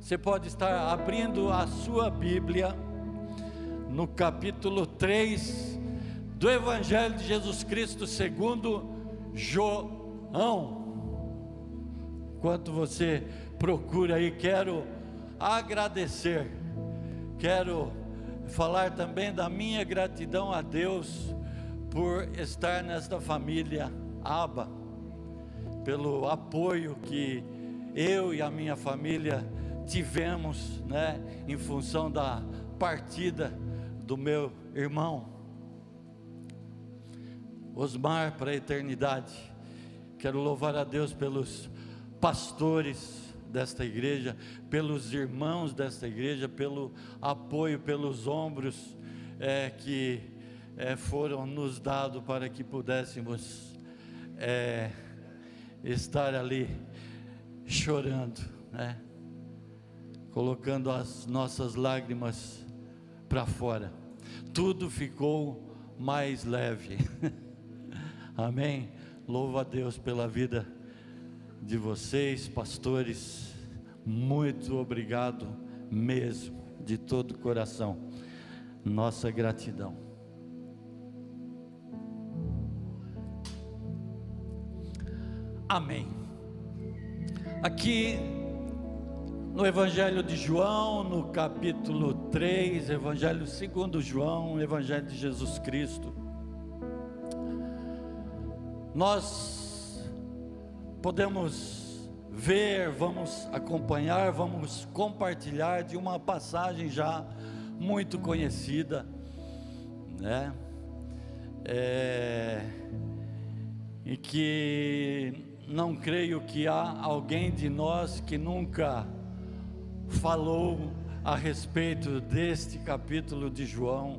Você 0.00 0.16
pode 0.16 0.48
estar 0.48 0.90
abrindo 0.90 1.52
a 1.52 1.66
sua 1.66 2.08
Bíblia 2.08 2.74
no 3.90 4.08
capítulo 4.08 4.86
3 4.86 5.78
do 6.36 6.50
Evangelho 6.50 7.16
de 7.16 7.24
Jesus 7.24 7.62
Cristo 7.62 8.06
segundo 8.06 8.88
João. 9.34 10.80
Enquanto 12.34 12.72
você 12.72 13.24
procura 13.58 14.14
aí, 14.16 14.30
quero 14.30 14.84
agradecer, 15.38 16.50
quero 17.38 17.92
falar 18.48 18.92
também 18.92 19.32
da 19.32 19.50
minha 19.50 19.84
gratidão 19.84 20.50
a 20.50 20.62
Deus 20.62 21.32
por 21.90 22.26
estar 22.38 22.82
nesta 22.82 23.20
família 23.20 23.92
Aba, 24.24 24.66
pelo 25.84 26.26
apoio 26.26 26.96
que 27.02 27.44
eu 27.94 28.32
e 28.32 28.40
a 28.40 28.50
minha 28.50 28.76
família 28.76 29.59
tivemos, 29.90 30.80
né, 30.86 31.20
em 31.48 31.58
função 31.58 32.08
da 32.08 32.40
partida 32.78 33.52
do 34.04 34.16
meu 34.16 34.52
irmão 34.72 35.28
Osmar 37.74 38.36
para 38.36 38.52
a 38.52 38.54
eternidade. 38.54 39.34
Quero 40.16 40.38
louvar 40.38 40.76
a 40.76 40.84
Deus 40.84 41.12
pelos 41.12 41.68
pastores 42.20 43.34
desta 43.48 43.84
igreja, 43.84 44.36
pelos 44.68 45.12
irmãos 45.12 45.74
desta 45.74 46.06
igreja, 46.06 46.48
pelo 46.48 46.92
apoio, 47.20 47.80
pelos 47.80 48.28
ombros 48.28 48.96
é, 49.40 49.70
que 49.70 50.20
é, 50.76 50.94
foram 50.94 51.46
nos 51.46 51.80
dados 51.80 52.22
para 52.22 52.48
que 52.48 52.62
pudéssemos 52.62 53.76
é, 54.36 54.90
estar 55.82 56.34
ali 56.34 56.68
chorando, 57.66 58.40
né? 58.70 58.96
Colocando 60.32 60.90
as 60.90 61.26
nossas 61.26 61.74
lágrimas 61.74 62.64
para 63.28 63.46
fora. 63.46 63.92
Tudo 64.52 64.90
ficou 64.90 65.74
mais 65.98 66.44
leve. 66.44 66.98
Amém. 68.36 68.88
Louva 69.26 69.60
a 69.60 69.64
Deus 69.64 69.98
pela 69.98 70.26
vida 70.26 70.66
de 71.62 71.76
vocês, 71.76 72.48
pastores. 72.48 73.54
Muito 74.04 74.76
obrigado 74.76 75.46
mesmo, 75.90 76.58
de 76.84 76.96
todo 76.96 77.32
o 77.32 77.38
coração. 77.38 78.10
Nossa 78.84 79.30
gratidão. 79.30 79.96
Amém. 85.68 86.08
Aqui 87.62 88.39
no 89.52 89.66
Evangelho 89.66 90.22
de 90.22 90.36
João, 90.36 91.02
no 91.02 91.24
capítulo 91.28 92.14
3, 92.30 92.88
Evangelho 92.90 93.46
segundo 93.46 94.00
João, 94.00 94.60
Evangelho 94.60 95.06
de 95.06 95.16
Jesus 95.16 95.58
Cristo, 95.58 96.14
nós 98.94 100.08
podemos 101.02 102.08
ver, 102.30 102.90
vamos 102.90 103.48
acompanhar, 103.52 104.30
vamos 104.30 104.86
compartilhar 104.92 105.82
de 105.82 105.96
uma 105.96 106.18
passagem 106.18 106.88
já 106.88 107.26
muito 107.78 108.18
conhecida, 108.18 109.06
né? 110.20 110.52
É, 111.64 112.62
e 114.04 114.16
que 114.16 115.34
não 115.68 115.94
creio 115.94 116.40
que 116.40 116.66
há 116.66 117.00
alguém 117.02 117.50
de 117.50 117.68
nós 117.68 118.20
que 118.20 118.38
nunca 118.38 119.06
falou 120.10 120.92
a 121.24 121.36
respeito 121.36 122.20
deste 122.20 122.78
capítulo 122.78 123.48
de 123.48 123.64
João, 123.64 124.18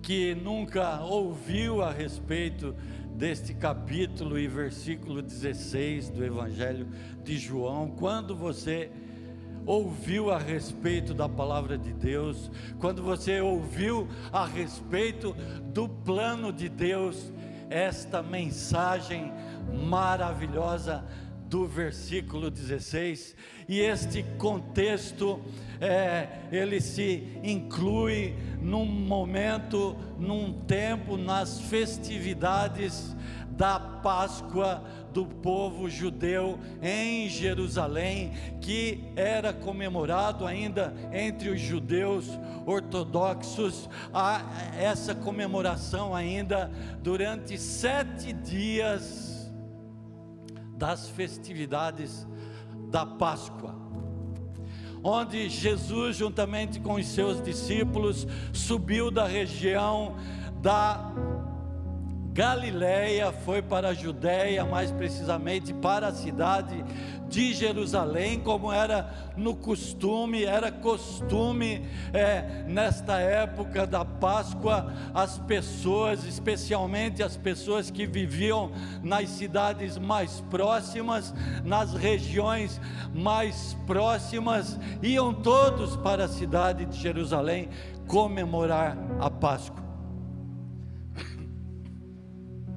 que 0.00 0.34
nunca 0.34 1.00
ouviu 1.00 1.82
a 1.82 1.90
respeito 1.90 2.74
deste 3.16 3.52
capítulo 3.52 4.38
e 4.38 4.46
versículo 4.46 5.20
16 5.20 6.10
do 6.10 6.24
Evangelho 6.24 6.88
de 7.22 7.36
João, 7.36 7.90
quando 7.90 8.34
você 8.34 8.90
ouviu 9.66 10.30
a 10.30 10.38
respeito 10.38 11.12
da 11.12 11.28
palavra 11.28 11.76
de 11.76 11.92
Deus, 11.92 12.50
quando 12.78 13.02
você 13.02 13.40
ouviu 13.40 14.08
a 14.32 14.46
respeito 14.46 15.34
do 15.64 15.88
plano 15.88 16.52
de 16.52 16.68
Deus, 16.68 17.30
esta 17.68 18.22
mensagem 18.22 19.32
maravilhosa 19.86 21.04
do 21.50 21.66
versículo 21.66 22.48
16, 22.48 23.34
e 23.68 23.80
este 23.80 24.22
contexto, 24.38 25.40
é, 25.80 26.28
ele 26.52 26.80
se 26.80 27.26
inclui 27.42 28.36
num 28.62 28.86
momento, 28.86 29.96
num 30.16 30.52
tempo, 30.52 31.16
nas 31.16 31.60
festividades 31.62 33.16
da 33.50 33.80
Páscoa 33.80 34.82
do 35.12 35.26
povo 35.26 35.90
judeu 35.90 36.56
em 36.80 37.28
Jerusalém, 37.28 38.32
que 38.60 39.02
era 39.16 39.52
comemorado 39.52 40.46
ainda 40.46 40.94
entre 41.12 41.50
os 41.50 41.60
judeus 41.60 42.26
ortodoxos, 42.64 43.90
a 44.14 44.42
essa 44.78 45.16
comemoração 45.16 46.14
ainda 46.14 46.70
durante 47.02 47.58
sete 47.58 48.32
dias 48.32 49.29
das 50.80 51.10
festividades 51.10 52.26
da 52.90 53.04
Páscoa, 53.04 53.74
onde 55.04 55.46
Jesus, 55.50 56.16
juntamente 56.16 56.80
com 56.80 56.94
os 56.94 57.06
seus 57.06 57.42
discípulos, 57.42 58.26
subiu 58.50 59.10
da 59.10 59.26
região 59.26 60.16
da 60.62 61.12
Galileia, 62.32 63.32
foi 63.32 63.60
para 63.60 63.88
a 63.88 63.94
Judéia, 63.94 64.64
mais 64.64 64.92
precisamente 64.92 65.74
para 65.74 66.06
a 66.06 66.12
cidade 66.12 66.84
de 67.28 67.52
Jerusalém, 67.52 68.38
como 68.40 68.72
era 68.72 69.32
no 69.36 69.54
costume, 69.54 70.44
era 70.44 70.70
costume 70.70 71.84
é, 72.12 72.64
nesta 72.68 73.18
época 73.18 73.84
da 73.84 74.04
Páscoa, 74.04 74.92
as 75.12 75.38
pessoas, 75.38 76.24
especialmente 76.24 77.20
as 77.20 77.36
pessoas 77.36 77.90
que 77.90 78.06
viviam 78.06 78.70
nas 79.02 79.28
cidades 79.30 79.98
mais 79.98 80.40
próximas, 80.50 81.34
nas 81.64 81.94
regiões 81.94 82.80
mais 83.12 83.76
próximas, 83.88 84.78
iam 85.02 85.34
todos 85.34 85.96
para 85.96 86.24
a 86.24 86.28
cidade 86.28 86.84
de 86.84 86.96
Jerusalém 86.96 87.68
comemorar 88.06 88.96
a 89.20 89.28
Páscoa. 89.28 89.89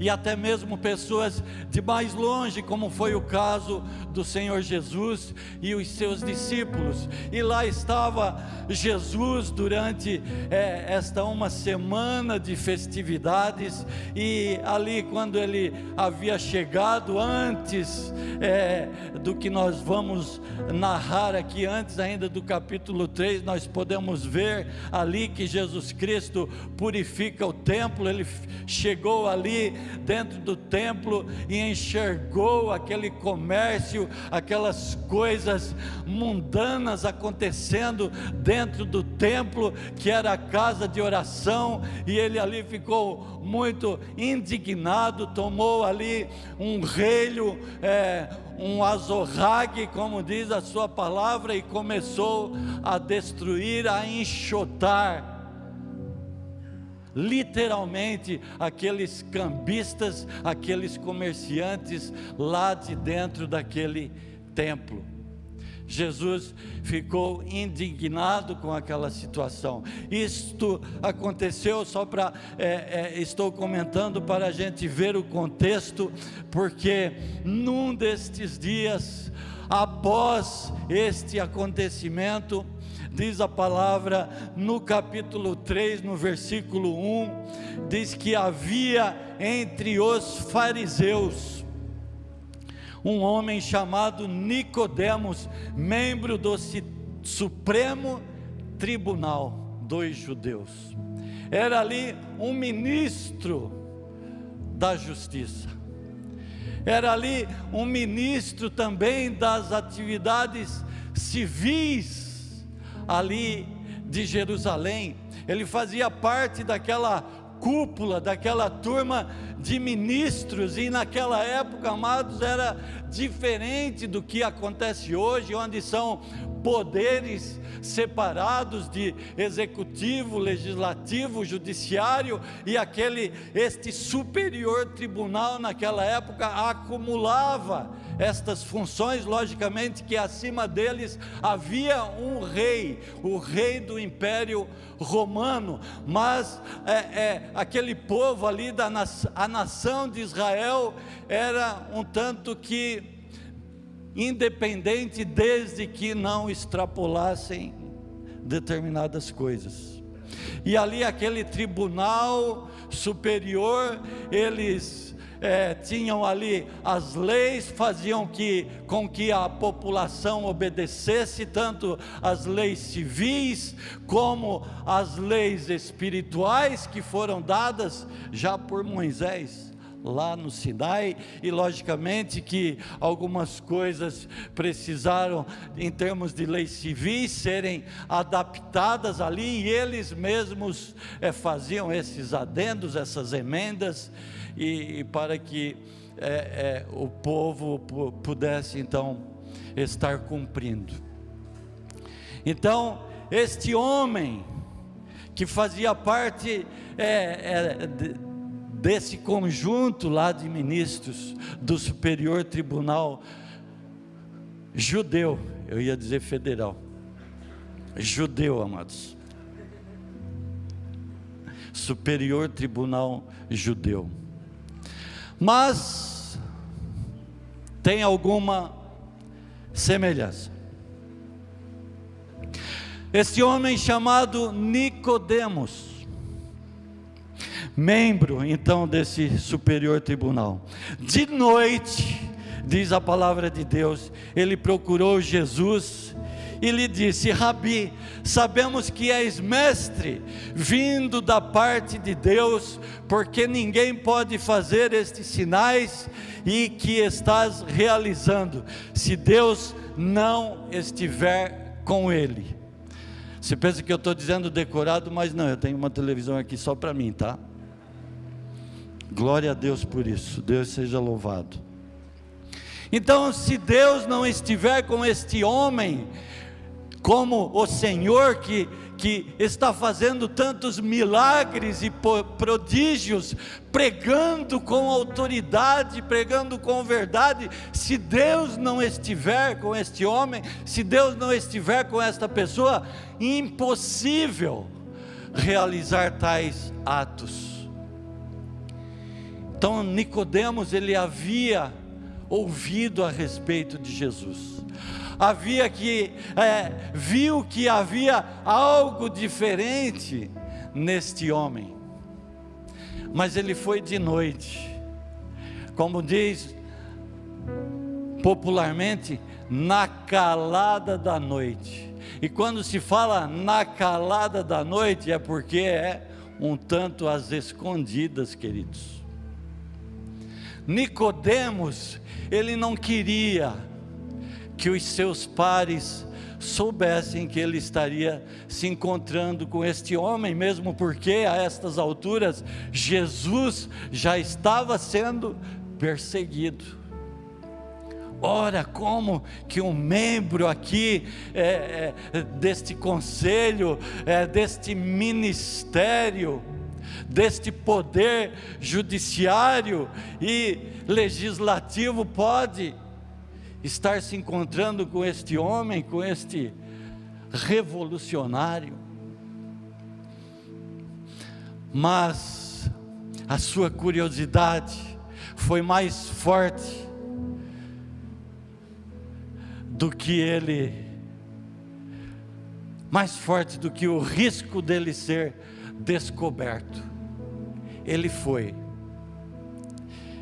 e 0.00 0.10
até 0.10 0.36
mesmo 0.36 0.76
pessoas 0.76 1.42
de 1.70 1.80
mais 1.80 2.14
longe, 2.14 2.62
como 2.62 2.90
foi 2.90 3.14
o 3.14 3.20
caso 3.20 3.82
do 4.10 4.24
Senhor 4.24 4.60
Jesus 4.62 5.34
e 5.60 5.74
os 5.74 5.88
seus 5.88 6.20
discípulos. 6.22 7.08
E 7.32 7.42
lá 7.42 7.66
estava 7.66 8.40
Jesus 8.68 9.50
durante 9.50 10.22
é, 10.50 10.84
esta 10.88 11.24
uma 11.24 11.50
semana 11.50 12.38
de 12.38 12.56
festividades, 12.56 13.86
e 14.14 14.58
ali, 14.64 15.02
quando 15.02 15.38
ele 15.38 15.72
havia 15.96 16.38
chegado, 16.38 17.18
antes 17.18 18.12
é, 18.40 18.88
do 19.20 19.34
que 19.34 19.50
nós 19.50 19.80
vamos 19.80 20.40
narrar 20.72 21.34
aqui, 21.34 21.66
antes 21.66 21.98
ainda 21.98 22.28
do 22.28 22.42
capítulo 22.42 23.06
3, 23.08 23.42
nós 23.42 23.66
podemos 23.66 24.24
ver 24.24 24.66
ali 24.90 25.28
que 25.28 25.46
Jesus 25.46 25.92
Cristo 25.92 26.48
purifica 26.76 27.46
o 27.46 27.52
templo, 27.52 28.08
ele 28.08 28.26
chegou 28.66 29.28
ali 29.28 29.74
dentro 30.04 30.38
do 30.38 30.56
templo 30.56 31.26
e 31.48 31.58
enxergou 31.58 32.72
aquele 32.72 33.10
comércio, 33.10 34.08
aquelas 34.30 34.94
coisas 35.08 35.74
mundanas 36.06 37.04
acontecendo 37.04 38.10
dentro 38.34 38.84
do 38.84 39.02
templo, 39.02 39.72
que 39.96 40.10
era 40.10 40.32
a 40.32 40.38
casa 40.38 40.86
de 40.86 41.00
oração, 41.00 41.82
e 42.06 42.18
ele 42.18 42.38
ali 42.38 42.62
ficou 42.62 43.40
muito 43.42 43.98
indignado, 44.16 45.26
tomou 45.28 45.84
ali 45.84 46.26
um 46.58 46.80
relho, 46.80 47.58
é, 47.82 48.28
um 48.58 48.82
azorrague, 48.82 49.86
como 49.88 50.22
diz 50.22 50.50
a 50.50 50.60
sua 50.60 50.88
palavra, 50.88 51.54
e 51.54 51.62
começou 51.62 52.52
a 52.82 52.98
destruir, 52.98 53.88
a 53.88 54.06
enxotar 54.06 55.33
literalmente 57.14 58.40
aqueles 58.58 59.22
cambistas, 59.22 60.26
aqueles 60.42 60.96
comerciantes 60.96 62.12
lá 62.38 62.74
de 62.74 62.94
dentro 62.94 63.46
daquele 63.46 64.10
templo. 64.54 65.14
Jesus 65.86 66.54
ficou 66.82 67.42
indignado 67.46 68.56
com 68.56 68.72
aquela 68.72 69.10
situação. 69.10 69.82
Isto 70.10 70.80
aconteceu 71.02 71.84
só 71.84 72.06
para, 72.06 72.32
é, 72.58 73.12
é, 73.14 73.20
estou 73.20 73.52
comentando 73.52 74.20
para 74.22 74.46
a 74.46 74.50
gente 74.50 74.88
ver 74.88 75.14
o 75.16 75.22
contexto, 75.22 76.10
porque 76.50 77.12
num 77.44 77.94
destes 77.94 78.58
dias, 78.58 79.30
após 79.68 80.72
este 80.88 81.38
acontecimento, 81.38 82.64
diz 83.14 83.40
a 83.40 83.46
palavra 83.46 84.28
no 84.56 84.80
capítulo 84.80 85.54
3, 85.54 86.02
no 86.02 86.16
versículo 86.16 86.98
1, 86.98 87.88
diz 87.88 88.14
que 88.14 88.34
havia 88.34 89.16
entre 89.38 90.00
os 90.00 90.50
fariseus 90.50 91.64
um 93.04 93.20
homem 93.20 93.60
chamado 93.60 94.26
Nicodemos, 94.26 95.48
membro 95.76 96.38
do 96.38 96.56
Supremo 97.22 98.22
Tribunal 98.78 99.78
dos 99.82 100.16
Judeus. 100.16 100.70
Era 101.50 101.80
ali 101.80 102.16
um 102.38 102.52
ministro 102.52 103.70
da 104.74 104.96
justiça. 104.96 105.68
Era 106.86 107.12
ali 107.12 107.46
um 107.72 107.84
ministro 107.84 108.70
também 108.70 109.30
das 109.30 109.70
atividades 109.70 110.82
civis 111.14 112.23
ali 113.06 113.66
de 114.06 114.24
Jerusalém. 114.24 115.16
Ele 115.46 115.66
fazia 115.66 116.10
parte 116.10 116.62
daquela 116.62 117.22
cúpula, 117.60 118.20
daquela 118.20 118.68
turma 118.68 119.30
de 119.58 119.78
ministros, 119.78 120.76
e 120.76 120.90
naquela 120.90 121.42
época, 121.42 121.90
amados, 121.90 122.42
era 122.42 122.76
diferente 123.10 124.06
do 124.06 124.22
que 124.22 124.42
acontece 124.42 125.16
hoje, 125.16 125.54
onde 125.54 125.80
são 125.80 126.20
poderes 126.62 127.60
separados 127.82 128.88
de 128.88 129.14
executivo, 129.36 130.38
legislativo, 130.38 131.44
judiciário 131.44 132.40
e 132.64 132.76
aquele 132.76 133.32
este 133.54 133.92
superior 133.92 134.86
tribunal 134.94 135.58
naquela 135.58 136.04
época 136.04 136.46
acumulava 136.46 137.90
estas 138.18 138.62
funções, 138.62 139.24
logicamente 139.24 140.04
que 140.04 140.16
acima 140.16 140.68
deles 140.68 141.18
havia 141.42 142.04
um 142.04 142.40
rei, 142.40 143.00
o 143.22 143.38
rei 143.38 143.80
do 143.80 143.98
Império 143.98 144.68
Romano, 144.98 145.80
mas 146.06 146.60
é, 146.86 146.92
é, 146.92 147.50
aquele 147.54 147.94
povo 147.94 148.46
ali 148.46 148.70
da 148.70 148.90
a 149.34 149.48
nação 149.48 150.08
de 150.08 150.20
Israel 150.20 150.94
era 151.28 151.88
um 151.92 152.04
tanto 152.04 152.54
que 152.54 153.02
independente 154.14 155.24
desde 155.24 155.86
que 155.86 156.14
não 156.14 156.48
extrapolassem 156.48 157.74
determinadas 158.42 159.30
coisas. 159.30 160.02
E 160.64 160.76
ali 160.76 161.02
aquele 161.02 161.44
tribunal 161.44 162.70
superior, 162.90 164.00
eles 164.30 165.13
é, 165.44 165.74
tinham 165.74 166.24
ali 166.24 166.66
as 166.82 167.14
leis, 167.14 167.68
faziam 167.68 168.26
que, 168.26 168.66
com 168.86 169.08
que 169.08 169.30
a 169.30 169.48
população 169.48 170.46
obedecesse 170.46 171.44
tanto 171.44 171.98
as 172.22 172.46
leis 172.46 172.78
civis 172.78 173.74
como 174.06 174.66
as 174.86 175.16
leis 175.18 175.68
espirituais 175.68 176.86
que 176.86 177.02
foram 177.02 177.42
dadas 177.42 178.06
já 178.32 178.56
por 178.56 178.82
Moisés 178.82 179.73
lá 180.04 180.36
no 180.36 180.50
Sinai, 180.50 181.16
e 181.42 181.50
logicamente 181.50 182.42
que 182.42 182.78
algumas 183.00 183.58
coisas 183.58 184.28
precisaram, 184.54 185.46
em 185.78 185.90
termos 185.90 186.34
de 186.34 186.44
leis 186.44 186.70
civis, 186.72 187.30
serem 187.30 187.84
adaptadas 188.06 189.22
ali, 189.22 189.62
e 189.62 189.68
eles 189.68 190.12
mesmos 190.12 190.94
é, 191.22 191.32
faziam 191.32 191.90
esses 191.90 192.34
adendos, 192.34 192.94
essas 192.94 193.32
emendas, 193.32 194.12
e, 194.54 195.00
e 195.00 195.04
para 195.04 195.38
que 195.38 195.74
é, 196.18 196.26
é, 196.26 196.86
o 196.92 197.08
povo 197.08 197.78
pudesse 198.22 198.78
então 198.78 199.18
estar 199.74 200.18
cumprindo. 200.18 200.92
Então, 202.44 203.02
este 203.30 203.74
homem 203.74 204.44
que 205.34 205.46
fazia 205.46 205.94
parte 205.94 206.66
é, 206.96 207.86
de, 207.86 208.33
desse 208.84 209.16
conjunto 209.16 210.10
lá 210.10 210.30
de 210.30 210.46
ministros 210.46 211.34
do 211.58 211.78
Superior 211.78 212.44
Tribunal 212.44 213.22
Judeu, 214.74 215.38
eu 215.66 215.80
ia 215.80 215.96
dizer 215.96 216.20
federal, 216.20 216.76
judeu, 217.96 218.60
amados. 218.60 219.16
Superior 221.72 222.50
Tribunal 222.50 223.24
Judeu. 223.48 224.10
Mas 225.40 226.38
tem 227.82 228.02
alguma 228.02 228.70
semelhança. 229.72 230.52
Este 233.10 233.42
homem 233.42 233.78
chamado 233.78 234.52
Nicodemos, 234.52 235.93
membro 237.76 238.44
então 238.44 238.86
desse 238.86 239.38
superior 239.38 240.00
tribunal. 240.00 240.64
De 240.98 241.26
noite, 241.26 242.20
diz 242.64 242.92
a 242.92 243.00
palavra 243.00 243.50
de 243.50 243.64
Deus, 243.64 244.12
ele 244.34 244.56
procurou 244.56 245.20
Jesus 245.20 246.14
e 246.62 246.70
lhe 246.70 246.88
disse: 246.88 247.30
Rabi, 247.30 247.92
sabemos 248.22 248.88
que 248.88 249.10
és 249.10 249.38
mestre, 249.40 250.22
vindo 250.54 251.20
da 251.20 251.40
parte 251.40 251.98
de 251.98 252.14
Deus, 252.14 252.80
porque 253.08 253.46
ninguém 253.46 253.94
pode 253.94 254.38
fazer 254.38 254.92
estes 254.92 255.26
sinais 255.26 256.08
e 256.46 256.68
que 256.68 257.00
estás 257.00 257.62
realizando, 257.62 258.64
se 258.94 259.16
Deus 259.16 259.74
não 259.96 260.68
estiver 260.70 261.80
com 261.84 262.12
ele. 262.12 262.56
Você 263.40 263.56
pensa 263.56 263.82
que 263.82 263.92
eu 263.92 263.96
estou 263.96 264.14
dizendo 264.14 264.48
decorado, 264.48 265.10
mas 265.10 265.34
não, 265.34 265.48
eu 265.48 265.56
tenho 265.56 265.76
uma 265.76 265.90
televisão 265.90 266.38
aqui 266.38 266.56
só 266.56 266.74
para 266.74 266.94
mim, 266.94 267.12
tá? 267.12 267.38
Glória 269.10 269.52
a 269.52 269.54
Deus 269.54 269.84
por 269.84 270.06
isso, 270.06 270.42
Deus 270.42 270.68
seja 270.68 270.98
louvado. 270.98 271.58
Então, 272.92 273.32
se 273.32 273.58
Deus 273.58 274.06
não 274.06 274.26
estiver 274.26 274.82
com 274.82 275.04
este 275.04 275.42
homem, 275.42 276.06
como 277.02 277.50
o 277.52 277.66
Senhor 277.66 278.36
que, 278.36 278.68
que 278.96 279.34
está 279.38 279.74
fazendo 279.74 280.26
tantos 280.28 280.80
milagres 280.80 281.82
e 281.82 281.92
prodígios, 282.38 283.36
pregando 283.70 284.60
com 284.60 284.88
autoridade, 284.88 286.00
pregando 286.02 286.58
com 286.58 286.82
verdade, 286.82 287.50
se 287.72 287.98
Deus 287.98 288.56
não 288.56 288.80
estiver 288.80 289.60
com 289.60 289.76
este 289.76 290.06
homem, 290.06 290.42
se 290.64 290.82
Deus 290.82 291.14
não 291.16 291.32
estiver 291.32 291.84
com 291.84 292.00
esta 292.00 292.28
pessoa, 292.28 292.86
impossível 293.20 294.66
realizar 295.34 296.12
tais 296.12 296.72
atos. 296.86 297.53
Então 299.64 299.82
Nicodemos 299.82 300.74
ele 300.74 300.94
havia 300.94 301.72
ouvido 302.28 303.02
a 303.02 303.10
respeito 303.10 303.78
de 303.78 303.90
Jesus. 303.90 304.62
Havia 305.18 305.70
que 305.70 306.12
é, 306.36 306.90
viu 306.92 307.42
que 307.42 307.66
havia 307.66 308.22
algo 308.44 309.08
diferente 309.08 310.30
neste 310.74 311.32
homem. 311.32 311.74
Mas 313.14 313.38
ele 313.38 313.54
foi 313.54 313.80
de 313.80 313.98
noite. 313.98 314.78
Como 315.74 316.02
diz 316.02 316.54
popularmente, 318.22 319.18
na 319.48 319.88
calada 319.88 320.98
da 320.98 321.18
noite. 321.18 321.90
E 322.20 322.28
quando 322.28 322.62
se 322.62 322.78
fala 322.80 323.26
na 323.26 323.64
calada 323.64 324.44
da 324.44 324.62
noite 324.62 325.10
é 325.10 325.18
porque 325.18 325.60
é 325.60 326.06
um 326.38 326.54
tanto 326.54 327.08
às 327.08 327.32
escondidas, 327.32 328.34
queridos. 328.34 328.93
Nicodemos, 330.66 332.00
ele 332.30 332.56
não 332.56 332.76
queria 332.76 333.54
que 334.56 334.70
os 334.70 334.82
seus 334.82 335.26
pares 335.26 336.06
soubessem 336.38 337.26
que 337.26 337.40
ele 337.40 337.58
estaria 337.58 338.22
se 338.48 338.66
encontrando 338.66 339.46
com 339.46 339.64
este 339.64 339.96
homem, 339.96 340.34
mesmo 340.34 340.74
porque 340.74 341.24
a 341.28 341.36
estas 341.36 341.78
alturas 341.78 342.44
Jesus 342.70 343.68
já 343.90 344.18
estava 344.18 344.78
sendo 344.78 345.36
perseguido. 345.78 346.84
Ora, 348.20 348.64
como 348.64 349.22
que 349.48 349.60
um 349.60 349.72
membro 349.72 350.46
aqui 350.46 351.06
é, 351.34 351.92
é, 352.12 352.22
deste 352.22 352.74
conselho, 352.74 353.78
é, 354.06 354.26
deste 354.26 354.74
ministério, 354.74 356.42
deste 357.08 357.50
poder 357.50 358.32
judiciário 358.60 359.88
e 360.20 360.58
legislativo 360.86 362.04
pode 362.04 362.74
estar 363.62 364.02
se 364.02 364.14
encontrando 364.16 364.86
com 364.86 365.04
este 365.04 365.38
homem, 365.38 365.82
com 365.82 366.04
este 366.04 366.52
revolucionário. 367.30 368.74
Mas 371.72 372.70
a 373.26 373.38
sua 373.38 373.70
curiosidade 373.70 374.78
foi 375.34 375.62
mais 375.62 376.08
forte 376.08 376.88
do 379.62 379.90
que 379.90 380.20
ele, 380.20 380.84
mais 382.90 383.16
forte 383.16 383.58
do 383.58 383.70
que 383.70 383.88
o 383.88 383.98
risco 383.98 384.62
dele 384.62 384.94
ser 384.94 385.34
descoberto. 385.80 386.82
Ele 387.84 388.08
foi, 388.08 388.54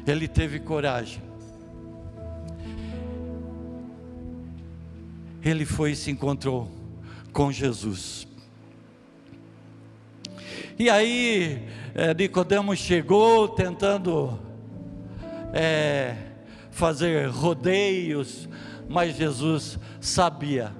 ele 0.06 0.26
teve 0.26 0.58
coragem, 0.58 1.22
ele 5.44 5.64
foi 5.64 5.92
e 5.92 5.96
se 5.96 6.10
encontrou 6.10 6.68
com 7.32 7.52
Jesus. 7.52 8.26
E 10.78 10.90
aí, 10.90 11.68
é, 11.94 12.12
Nicodemos 12.14 12.78
chegou 12.78 13.48
tentando 13.48 14.38
é, 15.52 16.16
fazer 16.70 17.28
rodeios, 17.28 18.48
mas 18.88 19.16
Jesus 19.16 19.78
sabia 20.00 20.72